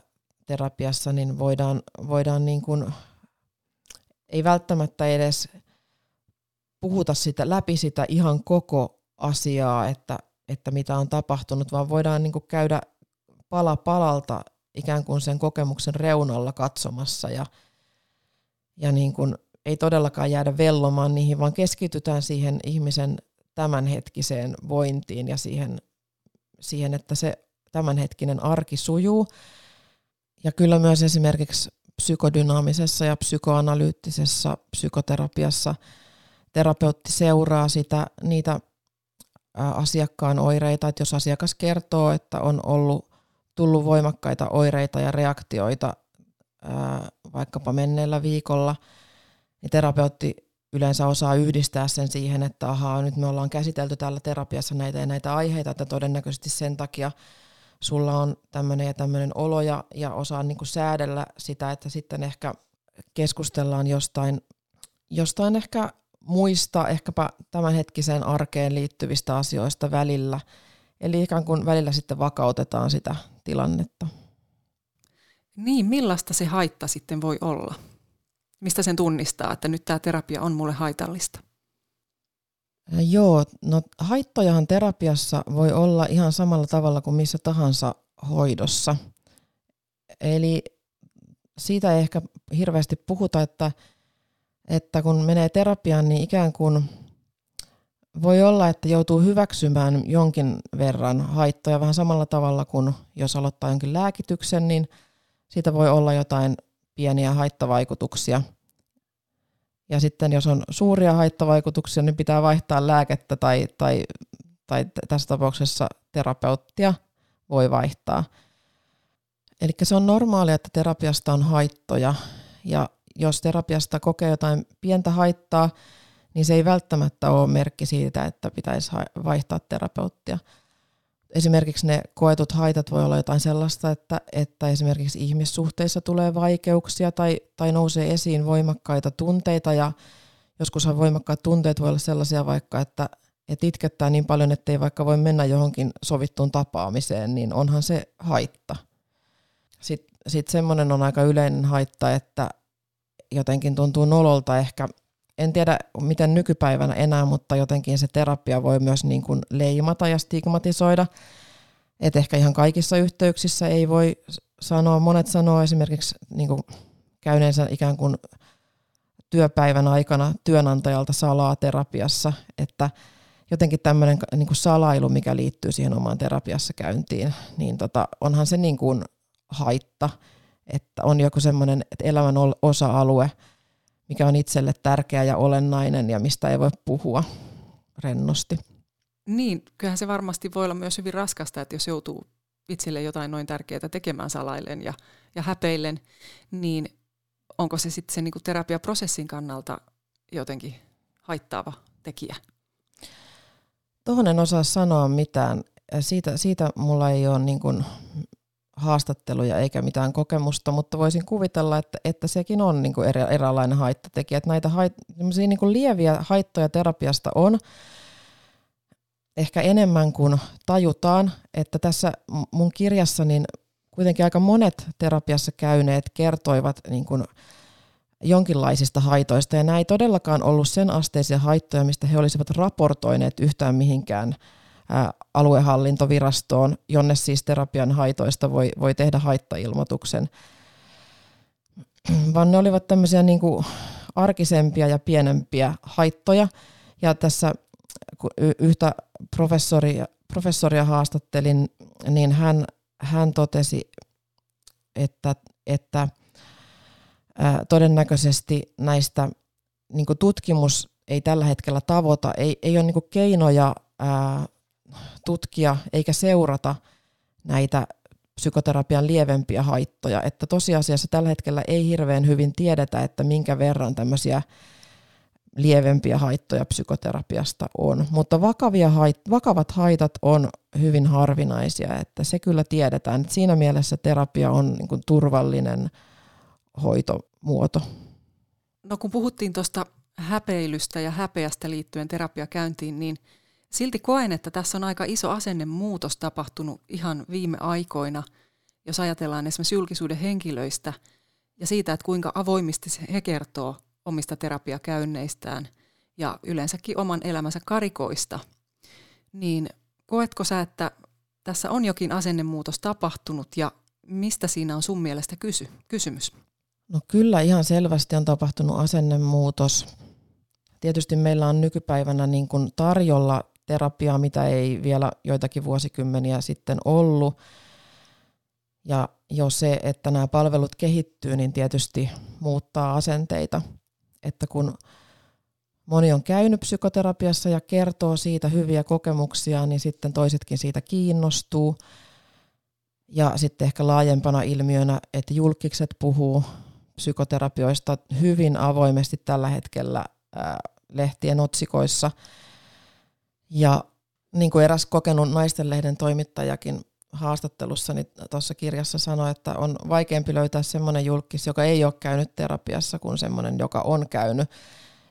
terapiassa 0.46 1.12
niin 1.12 1.38
voidaan, 1.38 1.82
voidaan 2.08 2.44
niin 2.44 2.62
kuin, 2.62 2.92
ei 4.28 4.44
välttämättä 4.44 5.06
edes 5.06 5.48
puhuta 6.82 7.14
sitä 7.14 7.48
läpi 7.48 7.76
sitä 7.76 8.04
ihan 8.08 8.44
koko 8.44 9.00
asiaa, 9.16 9.88
että, 9.88 10.18
että 10.48 10.70
mitä 10.70 10.98
on 10.98 11.08
tapahtunut, 11.08 11.72
vaan 11.72 11.88
voidaan 11.88 12.22
niin 12.22 12.32
kuin 12.32 12.44
käydä 12.48 12.80
pala 13.48 13.76
palalta 13.76 14.44
ikään 14.74 15.04
kuin 15.04 15.20
sen 15.20 15.38
kokemuksen 15.38 15.94
reunalla 15.94 16.52
katsomassa 16.52 17.30
ja, 17.30 17.46
ja 18.76 18.92
niin 18.92 19.12
kuin 19.12 19.34
ei 19.66 19.76
todellakaan 19.76 20.30
jäädä 20.30 20.58
vellomaan 20.58 21.14
niihin, 21.14 21.38
vaan 21.38 21.52
keskitytään 21.52 22.22
siihen 22.22 22.60
ihmisen 22.66 23.16
tämänhetkiseen 23.54 24.54
vointiin 24.68 25.28
ja 25.28 25.36
siihen, 25.36 25.78
siihen, 26.60 26.94
että 26.94 27.14
se 27.14 27.44
tämänhetkinen 27.72 28.42
arki 28.42 28.76
sujuu. 28.76 29.26
Ja 30.44 30.52
kyllä 30.52 30.78
myös 30.78 31.02
esimerkiksi 31.02 31.70
psykodynaamisessa 31.96 33.04
ja 33.04 33.16
psykoanalyyttisessä 33.16 34.56
psykoterapiassa 34.70 35.74
terapeutti 36.52 37.12
seuraa 37.12 37.68
sitä, 37.68 38.06
niitä 38.22 38.60
asiakkaan 39.54 40.38
oireita, 40.38 40.88
että 40.88 41.00
jos 41.00 41.14
asiakas 41.14 41.54
kertoo, 41.54 42.10
että 42.10 42.40
on 42.40 42.60
ollut 42.66 43.12
tullut 43.54 43.84
voimakkaita 43.84 44.48
oireita 44.48 45.00
ja 45.00 45.10
reaktioita 45.10 45.92
vaikkapa 47.32 47.72
menneellä 47.72 48.22
viikolla, 48.22 48.76
niin 49.62 49.70
terapeutti 49.70 50.36
yleensä 50.72 51.06
osaa 51.06 51.34
yhdistää 51.34 51.88
sen 51.88 52.08
siihen, 52.08 52.42
että 52.42 52.68
ahaa, 52.68 53.02
nyt 53.02 53.16
me 53.16 53.26
ollaan 53.26 53.50
käsitelty 53.50 53.96
täällä 53.96 54.20
terapiassa 54.20 54.74
näitä 54.74 54.98
ja 54.98 55.06
näitä 55.06 55.34
aiheita, 55.34 55.70
että 55.70 55.86
todennäköisesti 55.86 56.50
sen 56.50 56.76
takia 56.76 57.10
sulla 57.80 58.18
on 58.18 58.36
tämmöinen 58.50 58.86
ja 58.86 58.94
tämmöinen 58.94 59.30
olo 59.34 59.60
ja, 59.60 59.84
ja 59.94 60.14
osaa 60.14 60.42
niin 60.42 60.58
säädellä 60.62 61.26
sitä, 61.38 61.72
että 61.72 61.88
sitten 61.88 62.22
ehkä 62.22 62.52
keskustellaan 63.14 63.86
jostain, 63.86 64.40
jostain 65.10 65.56
ehkä 65.56 65.92
muista, 66.26 66.88
ehkäpä 66.88 67.28
tämänhetkiseen 67.50 68.24
arkeen 68.24 68.74
liittyvistä 68.74 69.36
asioista 69.36 69.90
välillä. 69.90 70.40
Eli 71.00 71.22
ikään 71.22 71.44
kuin 71.44 71.66
välillä 71.66 71.92
sitten 71.92 72.18
vakautetaan 72.18 72.90
sitä 72.90 73.16
tilannetta. 73.44 74.06
Niin, 75.56 75.86
millaista 75.86 76.34
se 76.34 76.44
haitta 76.44 76.86
sitten 76.86 77.20
voi 77.20 77.38
olla? 77.40 77.74
Mistä 78.60 78.82
sen 78.82 78.96
tunnistaa, 78.96 79.52
että 79.52 79.68
nyt 79.68 79.84
tämä 79.84 79.98
terapia 79.98 80.42
on 80.42 80.52
mulle 80.52 80.72
haitallista? 80.72 81.40
Joo, 83.08 83.44
no 83.64 83.82
haittojahan 83.98 84.66
terapiassa 84.66 85.44
voi 85.54 85.72
olla 85.72 86.06
ihan 86.06 86.32
samalla 86.32 86.66
tavalla 86.66 87.00
kuin 87.00 87.16
missä 87.16 87.38
tahansa 87.42 87.94
hoidossa. 88.28 88.96
Eli 90.20 90.62
siitä 91.58 91.94
ei 91.94 92.00
ehkä 92.00 92.22
hirveästi 92.56 92.96
puhuta, 92.96 93.42
että, 93.42 93.72
että 94.68 95.02
kun 95.02 95.24
menee 95.24 95.48
terapiaan, 95.48 96.08
niin 96.08 96.22
ikään 96.22 96.52
kuin 96.52 96.84
voi 98.22 98.42
olla, 98.42 98.68
että 98.68 98.88
joutuu 98.88 99.20
hyväksymään 99.20 100.10
jonkin 100.10 100.58
verran 100.78 101.20
haittoja 101.20 101.80
vähän 101.80 101.94
samalla 101.94 102.26
tavalla 102.26 102.64
kuin 102.64 102.94
jos 103.16 103.36
aloittaa 103.36 103.70
jonkin 103.70 103.92
lääkityksen, 103.92 104.68
niin 104.68 104.88
siitä 105.48 105.74
voi 105.74 105.90
olla 105.90 106.12
jotain 106.12 106.54
pieniä 106.94 107.34
haittavaikutuksia– 107.34 108.42
ja 109.92 110.00
sitten 110.00 110.32
jos 110.32 110.46
on 110.46 110.62
suuria 110.70 111.12
haittavaikutuksia, 111.12 112.02
niin 112.02 112.16
pitää 112.16 112.42
vaihtaa 112.42 112.86
lääkettä 112.86 113.36
tai, 113.36 113.66
tai, 113.78 114.02
tai 114.66 114.86
tässä 115.08 115.28
tapauksessa 115.28 115.88
terapeuttia 116.12 116.94
voi 117.50 117.70
vaihtaa. 117.70 118.24
Eli 119.60 119.72
se 119.82 119.94
on 119.94 120.06
normaalia, 120.06 120.54
että 120.54 120.68
terapiasta 120.72 121.32
on 121.32 121.42
haittoja 121.42 122.14
ja 122.64 122.88
jos 123.18 123.40
terapiasta 123.40 124.00
kokee 124.00 124.30
jotain 124.30 124.66
pientä 124.80 125.10
haittaa, 125.10 125.70
niin 126.34 126.44
se 126.44 126.54
ei 126.54 126.64
välttämättä 126.64 127.30
ole 127.30 127.46
merkki 127.46 127.86
siitä, 127.86 128.24
että 128.24 128.50
pitäisi 128.50 128.92
vaihtaa 129.24 129.60
terapeuttia 129.60 130.38
esimerkiksi 131.32 131.86
ne 131.86 132.02
koetut 132.14 132.52
haitat 132.52 132.90
voi 132.90 133.04
olla 133.04 133.16
jotain 133.16 133.40
sellaista, 133.40 133.90
että, 133.90 134.20
että 134.32 134.68
esimerkiksi 134.68 135.24
ihmissuhteissa 135.24 136.00
tulee 136.00 136.34
vaikeuksia 136.34 137.12
tai, 137.12 137.40
tai 137.56 137.72
nousee 137.72 138.12
esiin 138.12 138.46
voimakkaita 138.46 139.10
tunteita 139.10 139.72
ja 139.72 139.92
joskushan 140.58 140.96
voimakkaat 140.96 141.42
tunteet 141.42 141.80
voi 141.80 141.88
olla 141.88 141.98
sellaisia 141.98 142.46
vaikka, 142.46 142.80
että, 142.80 143.08
että 143.48 143.66
itkettää 143.66 144.10
niin 144.10 144.26
paljon, 144.26 144.52
että 144.52 144.72
ei 144.72 144.80
vaikka 144.80 145.06
voi 145.06 145.16
mennä 145.16 145.44
johonkin 145.44 145.90
sovittuun 146.04 146.50
tapaamiseen, 146.50 147.34
niin 147.34 147.54
onhan 147.54 147.82
se 147.82 148.08
haitta. 148.18 148.76
Sitten 149.80 150.16
sit 150.26 150.48
semmoinen 150.48 150.92
on 150.92 151.02
aika 151.02 151.22
yleinen 151.22 151.64
haitta, 151.64 152.12
että 152.12 152.50
jotenkin 153.32 153.74
tuntuu 153.74 154.04
nololta 154.04 154.58
ehkä 154.58 154.88
en 155.38 155.52
tiedä 155.52 155.78
miten 156.00 156.34
nykypäivänä 156.34 156.94
enää, 156.94 157.24
mutta 157.24 157.56
jotenkin 157.56 157.98
se 157.98 158.06
terapia 158.12 158.62
voi 158.62 158.78
myös 158.78 159.04
niin 159.04 159.22
kuin 159.22 159.40
leimata 159.50 160.08
ja 160.08 160.18
stigmatisoida. 160.18 161.06
Et 162.00 162.16
ehkä 162.16 162.36
ihan 162.36 162.52
kaikissa 162.52 162.96
yhteyksissä 162.96 163.68
ei 163.68 163.88
voi 163.88 164.16
sanoa, 164.60 165.00
monet 165.00 165.26
sanoo 165.26 165.62
esimerkiksi 165.62 166.14
niin 166.34 166.48
kuin 166.48 166.62
käyneensä 167.20 167.66
ikään 167.70 167.96
kuin 167.96 168.16
työpäivän 169.30 169.88
aikana 169.88 170.34
työnantajalta 170.44 171.12
salaa 171.12 171.56
terapiassa, 171.56 172.32
että 172.58 172.90
jotenkin 173.50 173.80
tämmöinen 173.80 174.18
niin 174.36 174.46
kuin 174.46 174.56
salailu, 174.56 175.08
mikä 175.08 175.36
liittyy 175.36 175.72
siihen 175.72 175.96
omaan 175.96 176.18
terapiassa 176.18 176.72
käyntiin, 176.72 177.34
niin 177.56 177.78
tota, 177.78 178.08
onhan 178.20 178.46
se 178.46 178.56
niin 178.56 178.76
kuin 178.76 179.04
haitta, 179.48 180.10
että 180.66 181.02
on 181.04 181.20
joku 181.20 181.40
semmoinen 181.40 181.84
elämän 182.02 182.34
osa-alue, 182.62 183.30
mikä 184.08 184.26
on 184.26 184.36
itselle 184.36 184.72
tärkeä 184.82 185.24
ja 185.24 185.36
olennainen 185.36 186.10
ja 186.10 186.20
mistä 186.20 186.48
ei 186.48 186.58
voi 186.58 186.70
puhua 186.84 187.24
rennosti. 188.04 188.58
Niin, 189.26 189.64
kyllähän 189.78 189.98
se 189.98 190.08
varmasti 190.08 190.50
voi 190.54 190.64
olla 190.64 190.74
myös 190.74 190.98
hyvin 190.98 191.14
raskasta, 191.14 191.60
että 191.60 191.74
jos 191.74 191.86
joutuu 191.86 192.26
itselle 192.68 193.02
jotain 193.02 193.30
noin 193.30 193.46
tärkeää 193.46 193.88
tekemään 193.90 194.30
salaillen 194.30 194.82
ja, 194.82 194.94
ja 195.34 195.42
häpeillen, 195.42 196.00
niin 196.50 196.88
onko 197.58 197.78
se 197.78 197.90
sitten 197.90 198.14
sen 198.14 198.24
niin 198.24 198.32
kuin 198.32 198.42
terapiaprosessin 198.42 199.28
kannalta 199.28 199.78
jotenkin 200.32 200.74
haittaava 201.22 201.72
tekijä? 202.02 202.36
Tuohon 204.04 204.26
en 204.26 204.38
osaa 204.38 204.62
sanoa 204.62 205.08
mitään. 205.08 205.64
Siitä, 206.00 206.36
siitä 206.36 206.70
mulla 206.76 207.10
ei 207.10 207.26
ole 207.26 207.38
niin 207.38 207.60
kuin 207.60 207.84
haastatteluja 208.76 209.58
eikä 209.58 209.82
mitään 209.82 210.12
kokemusta, 210.12 210.72
mutta 210.72 210.98
voisin 210.98 211.26
kuvitella, 211.26 211.78
että, 211.78 211.98
että 212.04 212.26
sekin 212.26 212.62
on 212.62 212.82
niin 212.82 212.92
kuin 212.92 213.08
eräänlainen 213.30 213.78
haittatekijä. 213.78 214.38
Että 214.38 214.50
näitä 214.50 214.68
hait, 214.68 214.92
niin 215.36 215.58
kuin 215.58 215.72
lieviä 215.72 216.16
haittoja 216.20 216.68
terapiasta 216.68 217.30
on 217.34 217.58
ehkä 219.36 219.60
enemmän 219.60 220.12
kuin 220.12 220.40
tajutaan, 220.66 221.32
että 221.54 221.78
tässä 221.78 222.12
mun 222.50 222.70
kirjassa 222.74 223.24
niin 223.24 223.44
kuitenkin 223.90 224.24
aika 224.24 224.40
monet 224.40 224.86
terapiassa 224.98 225.52
käyneet 225.52 226.10
kertoivat 226.14 226.80
niin 226.90 227.04
kuin 227.04 227.24
jonkinlaisista 228.22 229.00
haitoista, 229.00 229.56
ja 229.56 229.62
nämä 229.62 229.78
ei 229.78 229.84
todellakaan 229.84 230.42
ollut 230.42 230.68
sen 230.68 230.90
asteisia 230.90 231.38
haittoja, 231.38 231.84
mistä 231.84 232.06
he 232.06 232.18
olisivat 232.18 232.50
raportoineet 232.50 233.40
yhtään 233.40 233.74
mihinkään 233.74 234.34
aluehallintovirastoon, 235.34 236.76
jonne 236.88 237.14
siis 237.14 237.42
terapian 237.42 237.92
haitoista 237.92 238.50
voi, 238.50 238.70
voi 238.80 238.94
tehdä 238.94 239.18
haittailmoituksen. 239.18 240.30
Vaan 242.34 242.50
ne 242.50 242.58
olivat 242.58 242.86
tämmöisiä 242.86 243.22
niin 243.22 243.40
kuin 243.40 243.64
arkisempia 244.14 244.88
ja 244.88 244.98
pienempiä 244.98 245.74
haittoja. 245.82 246.48
Ja 247.02 247.14
tässä 247.14 247.52
yhtä 248.58 248.94
professoria, 249.36 250.06
professoria 250.32 250.84
haastattelin, 250.84 251.68
niin 252.08 252.32
hän, 252.32 252.64
hän 253.00 253.32
totesi, 253.32 253.90
että, 254.96 255.36
että 255.66 256.08
todennäköisesti 257.68 258.74
näistä 258.80 259.28
niin 259.92 260.06
tutkimus 260.18 260.88
ei 261.08 261.20
tällä 261.20 261.44
hetkellä 261.44 261.80
tavoita, 261.80 262.32
ei, 262.36 262.58
ei 262.62 262.78
ole 262.78 262.82
niin 262.82 263.02
keinoja 263.10 263.74
ää, 263.98 264.46
tutkia 265.26 265.76
eikä 265.92 266.12
seurata 266.12 266.74
näitä 267.44 267.86
psykoterapian 268.34 269.06
lievempiä 269.06 269.62
haittoja. 269.62 270.22
Että 270.22 270.46
tosiasiassa 270.46 271.08
tällä 271.10 271.28
hetkellä 271.28 271.62
ei 271.68 271.88
hirveän 271.88 272.26
hyvin 272.26 272.52
tiedetä, 272.52 273.02
että 273.02 273.24
minkä 273.24 273.58
verran 273.58 273.94
tämmöisiä 273.94 274.42
lievempiä 275.56 276.18
haittoja 276.18 276.64
psykoterapiasta 276.64 277.66
on. 277.78 278.06
Mutta 278.10 278.40
vakavia 278.40 278.88
hait- 278.88 279.30
vakavat 279.30 279.70
haitat 279.70 280.12
on 280.22 280.48
hyvin 280.78 281.06
harvinaisia, 281.06 281.98
että 281.98 282.24
se 282.24 282.38
kyllä 282.38 282.64
tiedetään. 282.64 283.20
Että 283.20 283.34
siinä 283.34 283.56
mielessä 283.56 283.96
terapia 283.96 284.50
on 284.50 284.72
niin 284.72 284.88
kuin 284.88 285.00
turvallinen 285.06 285.90
hoitomuoto. 286.82 287.82
No 288.82 288.96
kun 288.96 289.10
puhuttiin 289.10 289.52
tuosta 289.52 289.86
häpeilystä 290.16 291.00
ja 291.00 291.10
häpeästä 291.10 291.70
liittyen 291.70 292.08
terapiakäyntiin, 292.08 293.00
niin– 293.00 293.16
Silti 293.74 293.98
koen, 293.98 294.32
että 294.32 294.50
tässä 294.50 294.78
on 294.78 294.84
aika 294.84 295.04
iso 295.04 295.30
asennemuutos 295.30 296.16
tapahtunut 296.16 296.80
ihan 296.88 297.26
viime 297.30 297.56
aikoina, 297.60 298.22
jos 298.86 299.00
ajatellaan 299.00 299.46
esimerkiksi 299.46 299.74
julkisuuden 299.74 300.16
henkilöistä 300.16 300.92
ja 301.60 301.66
siitä, 301.66 301.92
että 301.92 302.04
kuinka 302.04 302.32
avoimesti 302.34 302.90
he 303.12 303.20
kertoo 303.20 303.76
omista 304.04 304.36
terapiakäynneistään 304.36 305.68
ja 306.16 306.38
yleensäkin 306.42 306.98
oman 306.98 307.20
elämänsä 307.24 307.60
karikoista, 307.66 308.38
niin 309.32 309.68
koetko 310.06 310.44
sä, 310.44 310.60
että 310.60 310.90
tässä 311.44 311.70
on 311.70 311.84
jokin 311.84 312.12
asennemuutos 312.12 312.78
tapahtunut 312.78 313.48
ja 313.56 313.72
mistä 314.06 314.46
siinä 314.46 314.76
on 314.76 314.82
sun 314.82 315.02
mielestä 315.02 315.36
kysy, 315.36 315.68
kysymys? 315.88 316.32
No 316.88 317.00
kyllä 317.08 317.40
ihan 317.40 317.64
selvästi 317.64 318.16
on 318.16 318.24
tapahtunut 318.24 318.78
asennemuutos. 318.78 319.86
Tietysti 320.80 321.16
meillä 321.16 321.46
on 321.48 321.60
nykypäivänä 321.60 322.26
niin 322.26 322.48
kuin 322.48 322.72
tarjolla 322.76 323.51
terapiaa, 323.66 324.18
mitä 324.18 324.46
ei 324.46 324.82
vielä 324.82 325.12
joitakin 325.24 325.64
vuosikymmeniä 325.64 326.40
sitten 326.40 326.78
ollut. 326.84 327.38
Ja 328.84 329.08
jo 329.30 329.50
se, 329.50 329.80
että 329.82 330.10
nämä 330.10 330.28
palvelut 330.28 330.74
kehittyy, 330.74 331.36
niin 331.36 331.52
tietysti 331.52 332.10
muuttaa 332.40 332.94
asenteita. 332.94 333.62
Että 334.22 334.46
kun 334.46 334.74
moni 335.86 336.12
on 336.12 336.22
käynyt 336.22 336.60
psykoterapiassa 336.60 337.48
ja 337.48 337.60
kertoo 337.60 338.16
siitä 338.16 338.48
hyviä 338.48 338.84
kokemuksia, 338.84 339.66
niin 339.66 339.80
sitten 339.80 340.12
toisetkin 340.12 340.58
siitä 340.58 340.80
kiinnostuu. 340.80 341.76
Ja 343.08 343.32
sitten 343.36 343.66
ehkä 343.66 343.86
laajempana 343.86 344.42
ilmiönä, 344.42 345.00
että 345.14 345.34
julkikset 345.34 345.90
puhuu 345.98 346.44
psykoterapioista 346.96 347.98
hyvin 348.20 348.56
avoimesti 348.56 349.16
tällä 349.24 349.48
hetkellä 349.48 350.04
lehtien 350.92 351.40
otsikoissa. 351.40 352.10
Ja 353.54 353.84
niin 354.34 354.50
kuin 354.50 354.64
eräs 354.64 354.86
kokenut 354.86 355.30
naistenlehden 355.30 355.96
toimittajakin 355.96 356.80
haastattelussa 357.12 357.94
niin 357.94 358.06
tuossa 358.30 358.54
kirjassa 358.54 358.98
sanoi, 358.98 359.30
että 359.30 359.54
on 359.58 359.76
vaikeampi 359.88 360.34
löytää 360.34 360.62
semmoinen 360.62 361.04
julkis, 361.04 361.46
joka 361.46 361.64
ei 361.64 361.84
ole 361.84 361.92
käynyt 362.00 362.36
terapiassa, 362.36 362.98
kuin 362.98 363.18
semmoinen, 363.18 363.58
joka 363.58 363.80
on 363.80 364.08
käynyt. 364.08 364.50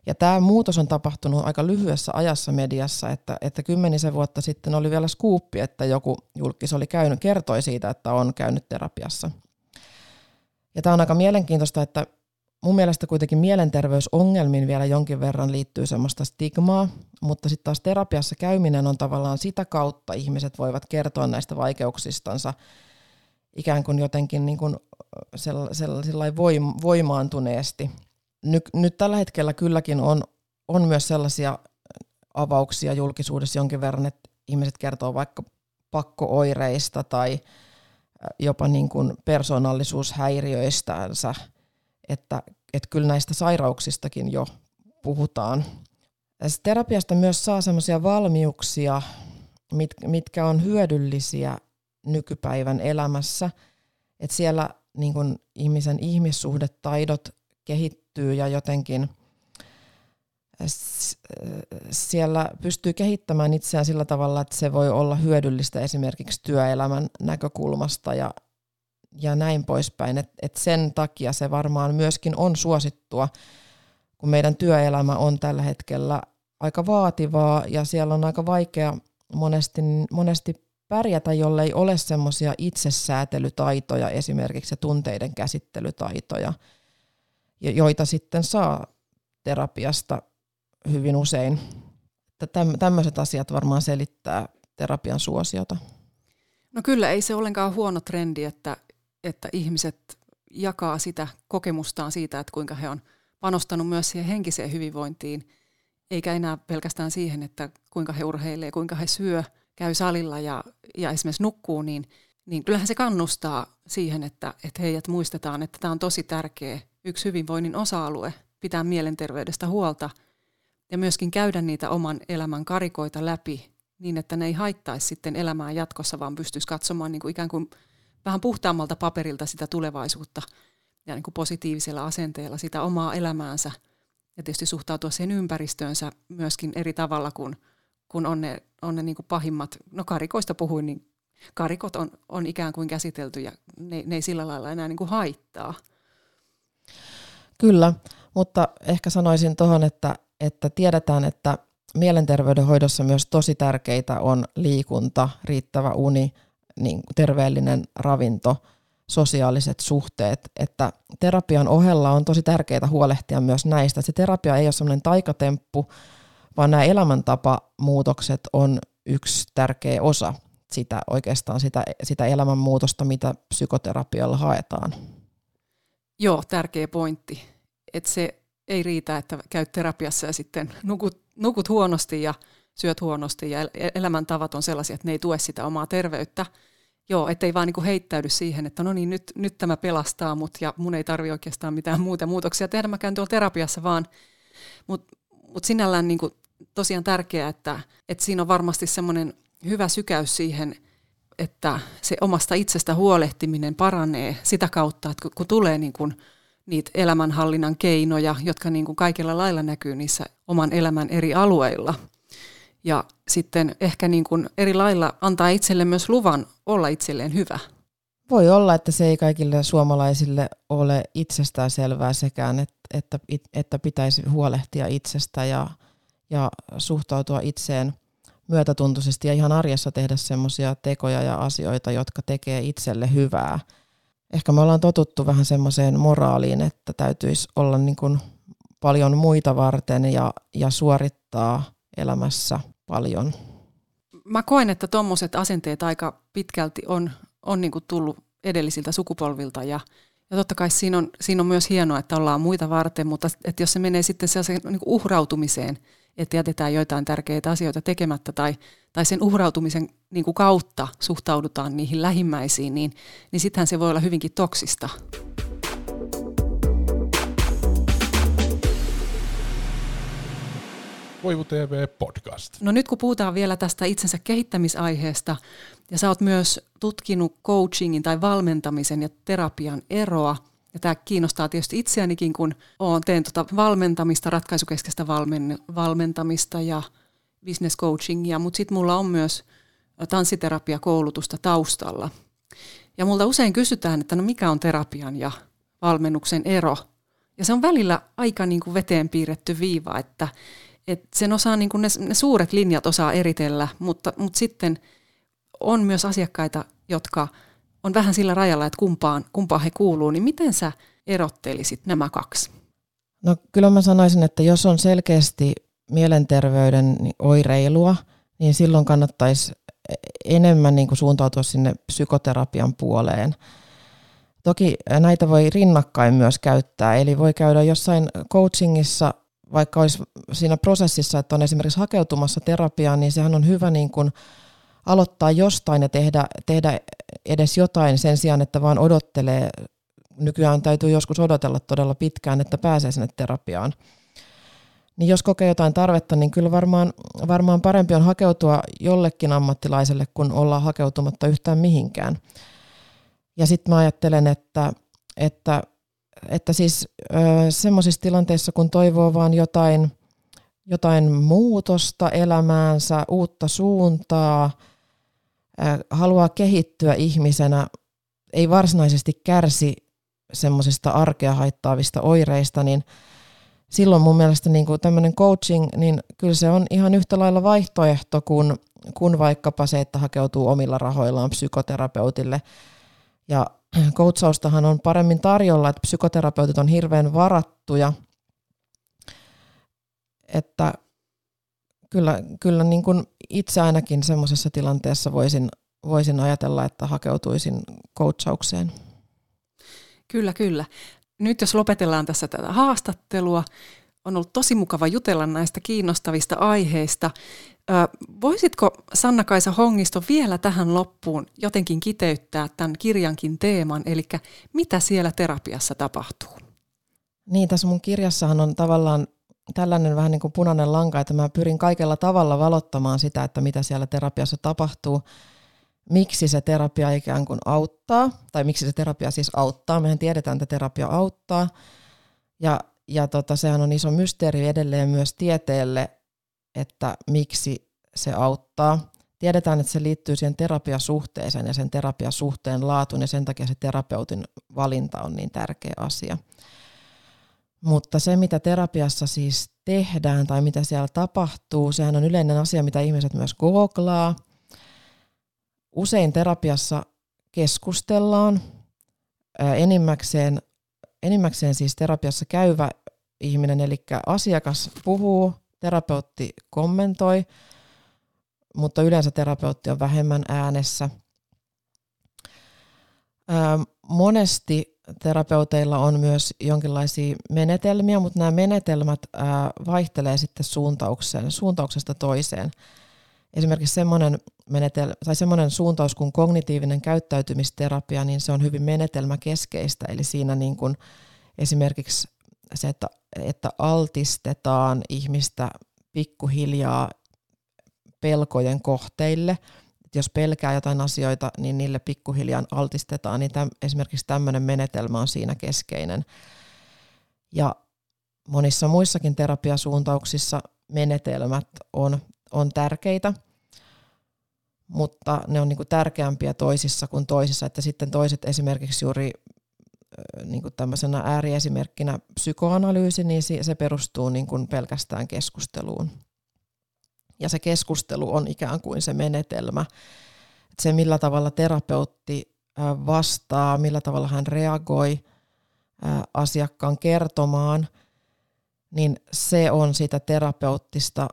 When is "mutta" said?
17.22-17.50, 148.34-148.68, 194.88-195.18, 253.08-253.28, 288.40-288.58, 303.80-304.14, 304.18-304.40, 447.62-448.00, 468.56-468.82, 478.00-478.20, 514.68-515.22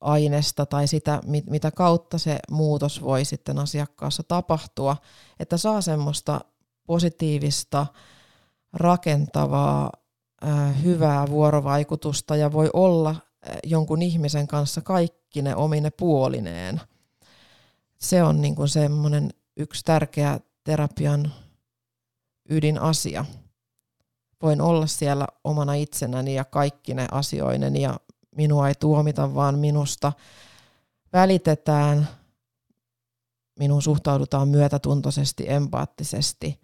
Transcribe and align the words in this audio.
aineesta 0.00 0.66
tai 0.66 0.86
sitä, 0.86 1.20
mitä 1.50 1.70
kautta 1.70 2.18
se 2.18 2.38
muutos 2.50 3.02
voi 3.02 3.24
sitten 3.24 3.58
asiakkaassa 3.58 4.22
tapahtua, 4.22 4.96
että 5.40 5.56
saa 5.56 5.80
semmoista 5.80 6.40
positiivista, 6.86 7.86
rakentavaa, 8.72 9.92
hyvää 10.82 11.26
vuorovaikutusta 11.30 12.36
ja 12.36 12.52
voi 12.52 12.70
olla 12.72 13.16
jonkun 13.64 14.02
ihmisen 14.02 14.46
kanssa 14.46 14.80
kaikki 14.80 15.42
ne 15.42 15.56
omine 15.56 15.90
puolineen. 15.90 16.80
Se 17.98 18.22
on 18.22 18.40
niin 18.40 18.54
kuin 18.54 18.68
semmoinen 18.68 19.30
yksi 19.56 19.84
tärkeä 19.84 20.40
terapian 20.64 21.32
ydinasia. 22.48 23.24
Voin 24.42 24.60
olla 24.60 24.86
siellä 24.86 25.26
omana 25.44 25.74
itsenäni 25.74 26.34
ja 26.34 26.44
kaikki 26.44 26.94
ne 26.94 27.06
asioinen 27.10 27.76
ja 27.76 28.00
minua 28.36 28.68
ei 28.68 28.74
tuomita, 28.74 29.34
vaan 29.34 29.58
minusta 29.58 30.12
välitetään, 31.12 32.08
minuun 33.58 33.82
suhtaudutaan 33.82 34.48
myötätuntoisesti, 34.48 35.44
empaattisesti. 35.48 36.60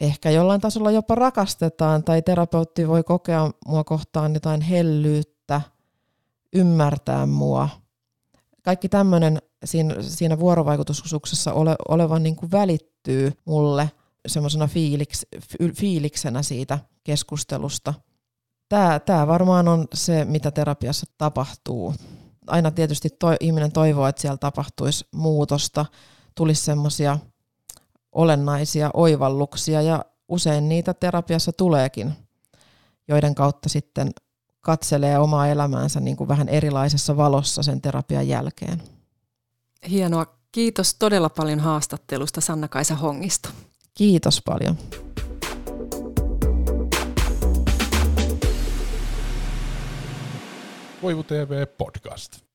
Ehkä 0.00 0.30
jollain 0.30 0.60
tasolla 0.60 0.90
jopa 0.90 1.14
rakastetaan 1.14 2.04
tai 2.04 2.22
terapeutti 2.22 2.88
voi 2.88 3.02
kokea 3.02 3.50
mua 3.66 3.84
kohtaan 3.84 4.34
jotain 4.34 4.60
hellyyttä, 4.60 5.60
ymmärtää 6.52 7.26
mua. 7.26 7.68
Kaikki 8.62 8.88
tämmöinen 8.88 9.42
siinä, 9.64 9.94
siinä 10.00 10.38
vuorovaikutusuksessa 10.38 11.52
ole, 11.52 11.76
olevan 11.88 12.22
niin 12.22 12.36
kuin 12.36 12.50
välittyy 12.50 13.32
mulle 13.44 13.90
semmoisena 14.26 14.66
fiiliks, 14.66 15.26
fiiliksenä 15.74 16.42
siitä 16.42 16.78
keskustelusta– 17.04 17.94
tämä, 18.68 19.00
tämä 19.00 19.26
varmaan 19.26 19.68
on 19.68 19.86
se, 19.94 20.24
mitä 20.24 20.50
terapiassa 20.50 21.06
tapahtuu. 21.18 21.94
Aina 22.46 22.70
tietysti 22.70 23.08
toi, 23.18 23.36
ihminen 23.40 23.72
toivoo, 23.72 24.06
että 24.06 24.22
siellä 24.22 24.36
tapahtuisi 24.36 25.06
muutosta, 25.12 25.86
tulisi 26.34 26.64
semmoisia 26.64 27.18
olennaisia 28.12 28.90
oivalluksia 28.94 29.82
ja 29.82 30.04
usein 30.28 30.68
niitä 30.68 30.94
terapiassa 30.94 31.52
tuleekin, 31.52 32.12
joiden 33.08 33.34
kautta 33.34 33.68
sitten 33.68 34.10
katselee 34.60 35.18
omaa 35.18 35.48
elämäänsä 35.48 36.00
niin 36.00 36.16
kuin 36.16 36.28
vähän 36.28 36.48
erilaisessa 36.48 37.16
valossa 37.16 37.62
sen 37.62 37.80
terapian 37.80 38.28
jälkeen. 38.28 38.82
Hienoa. 39.90 40.38
Kiitos 40.52 40.94
todella 40.94 41.28
paljon 41.28 41.60
haastattelusta 41.60 42.40
Sanna-Kaisa 42.40 42.94
Hongisto. 42.94 43.48
Kiitos 43.94 44.42
paljon. 44.42 44.78
Koivu 51.00 51.22
TV 51.22 51.66
podcast. 51.78 52.47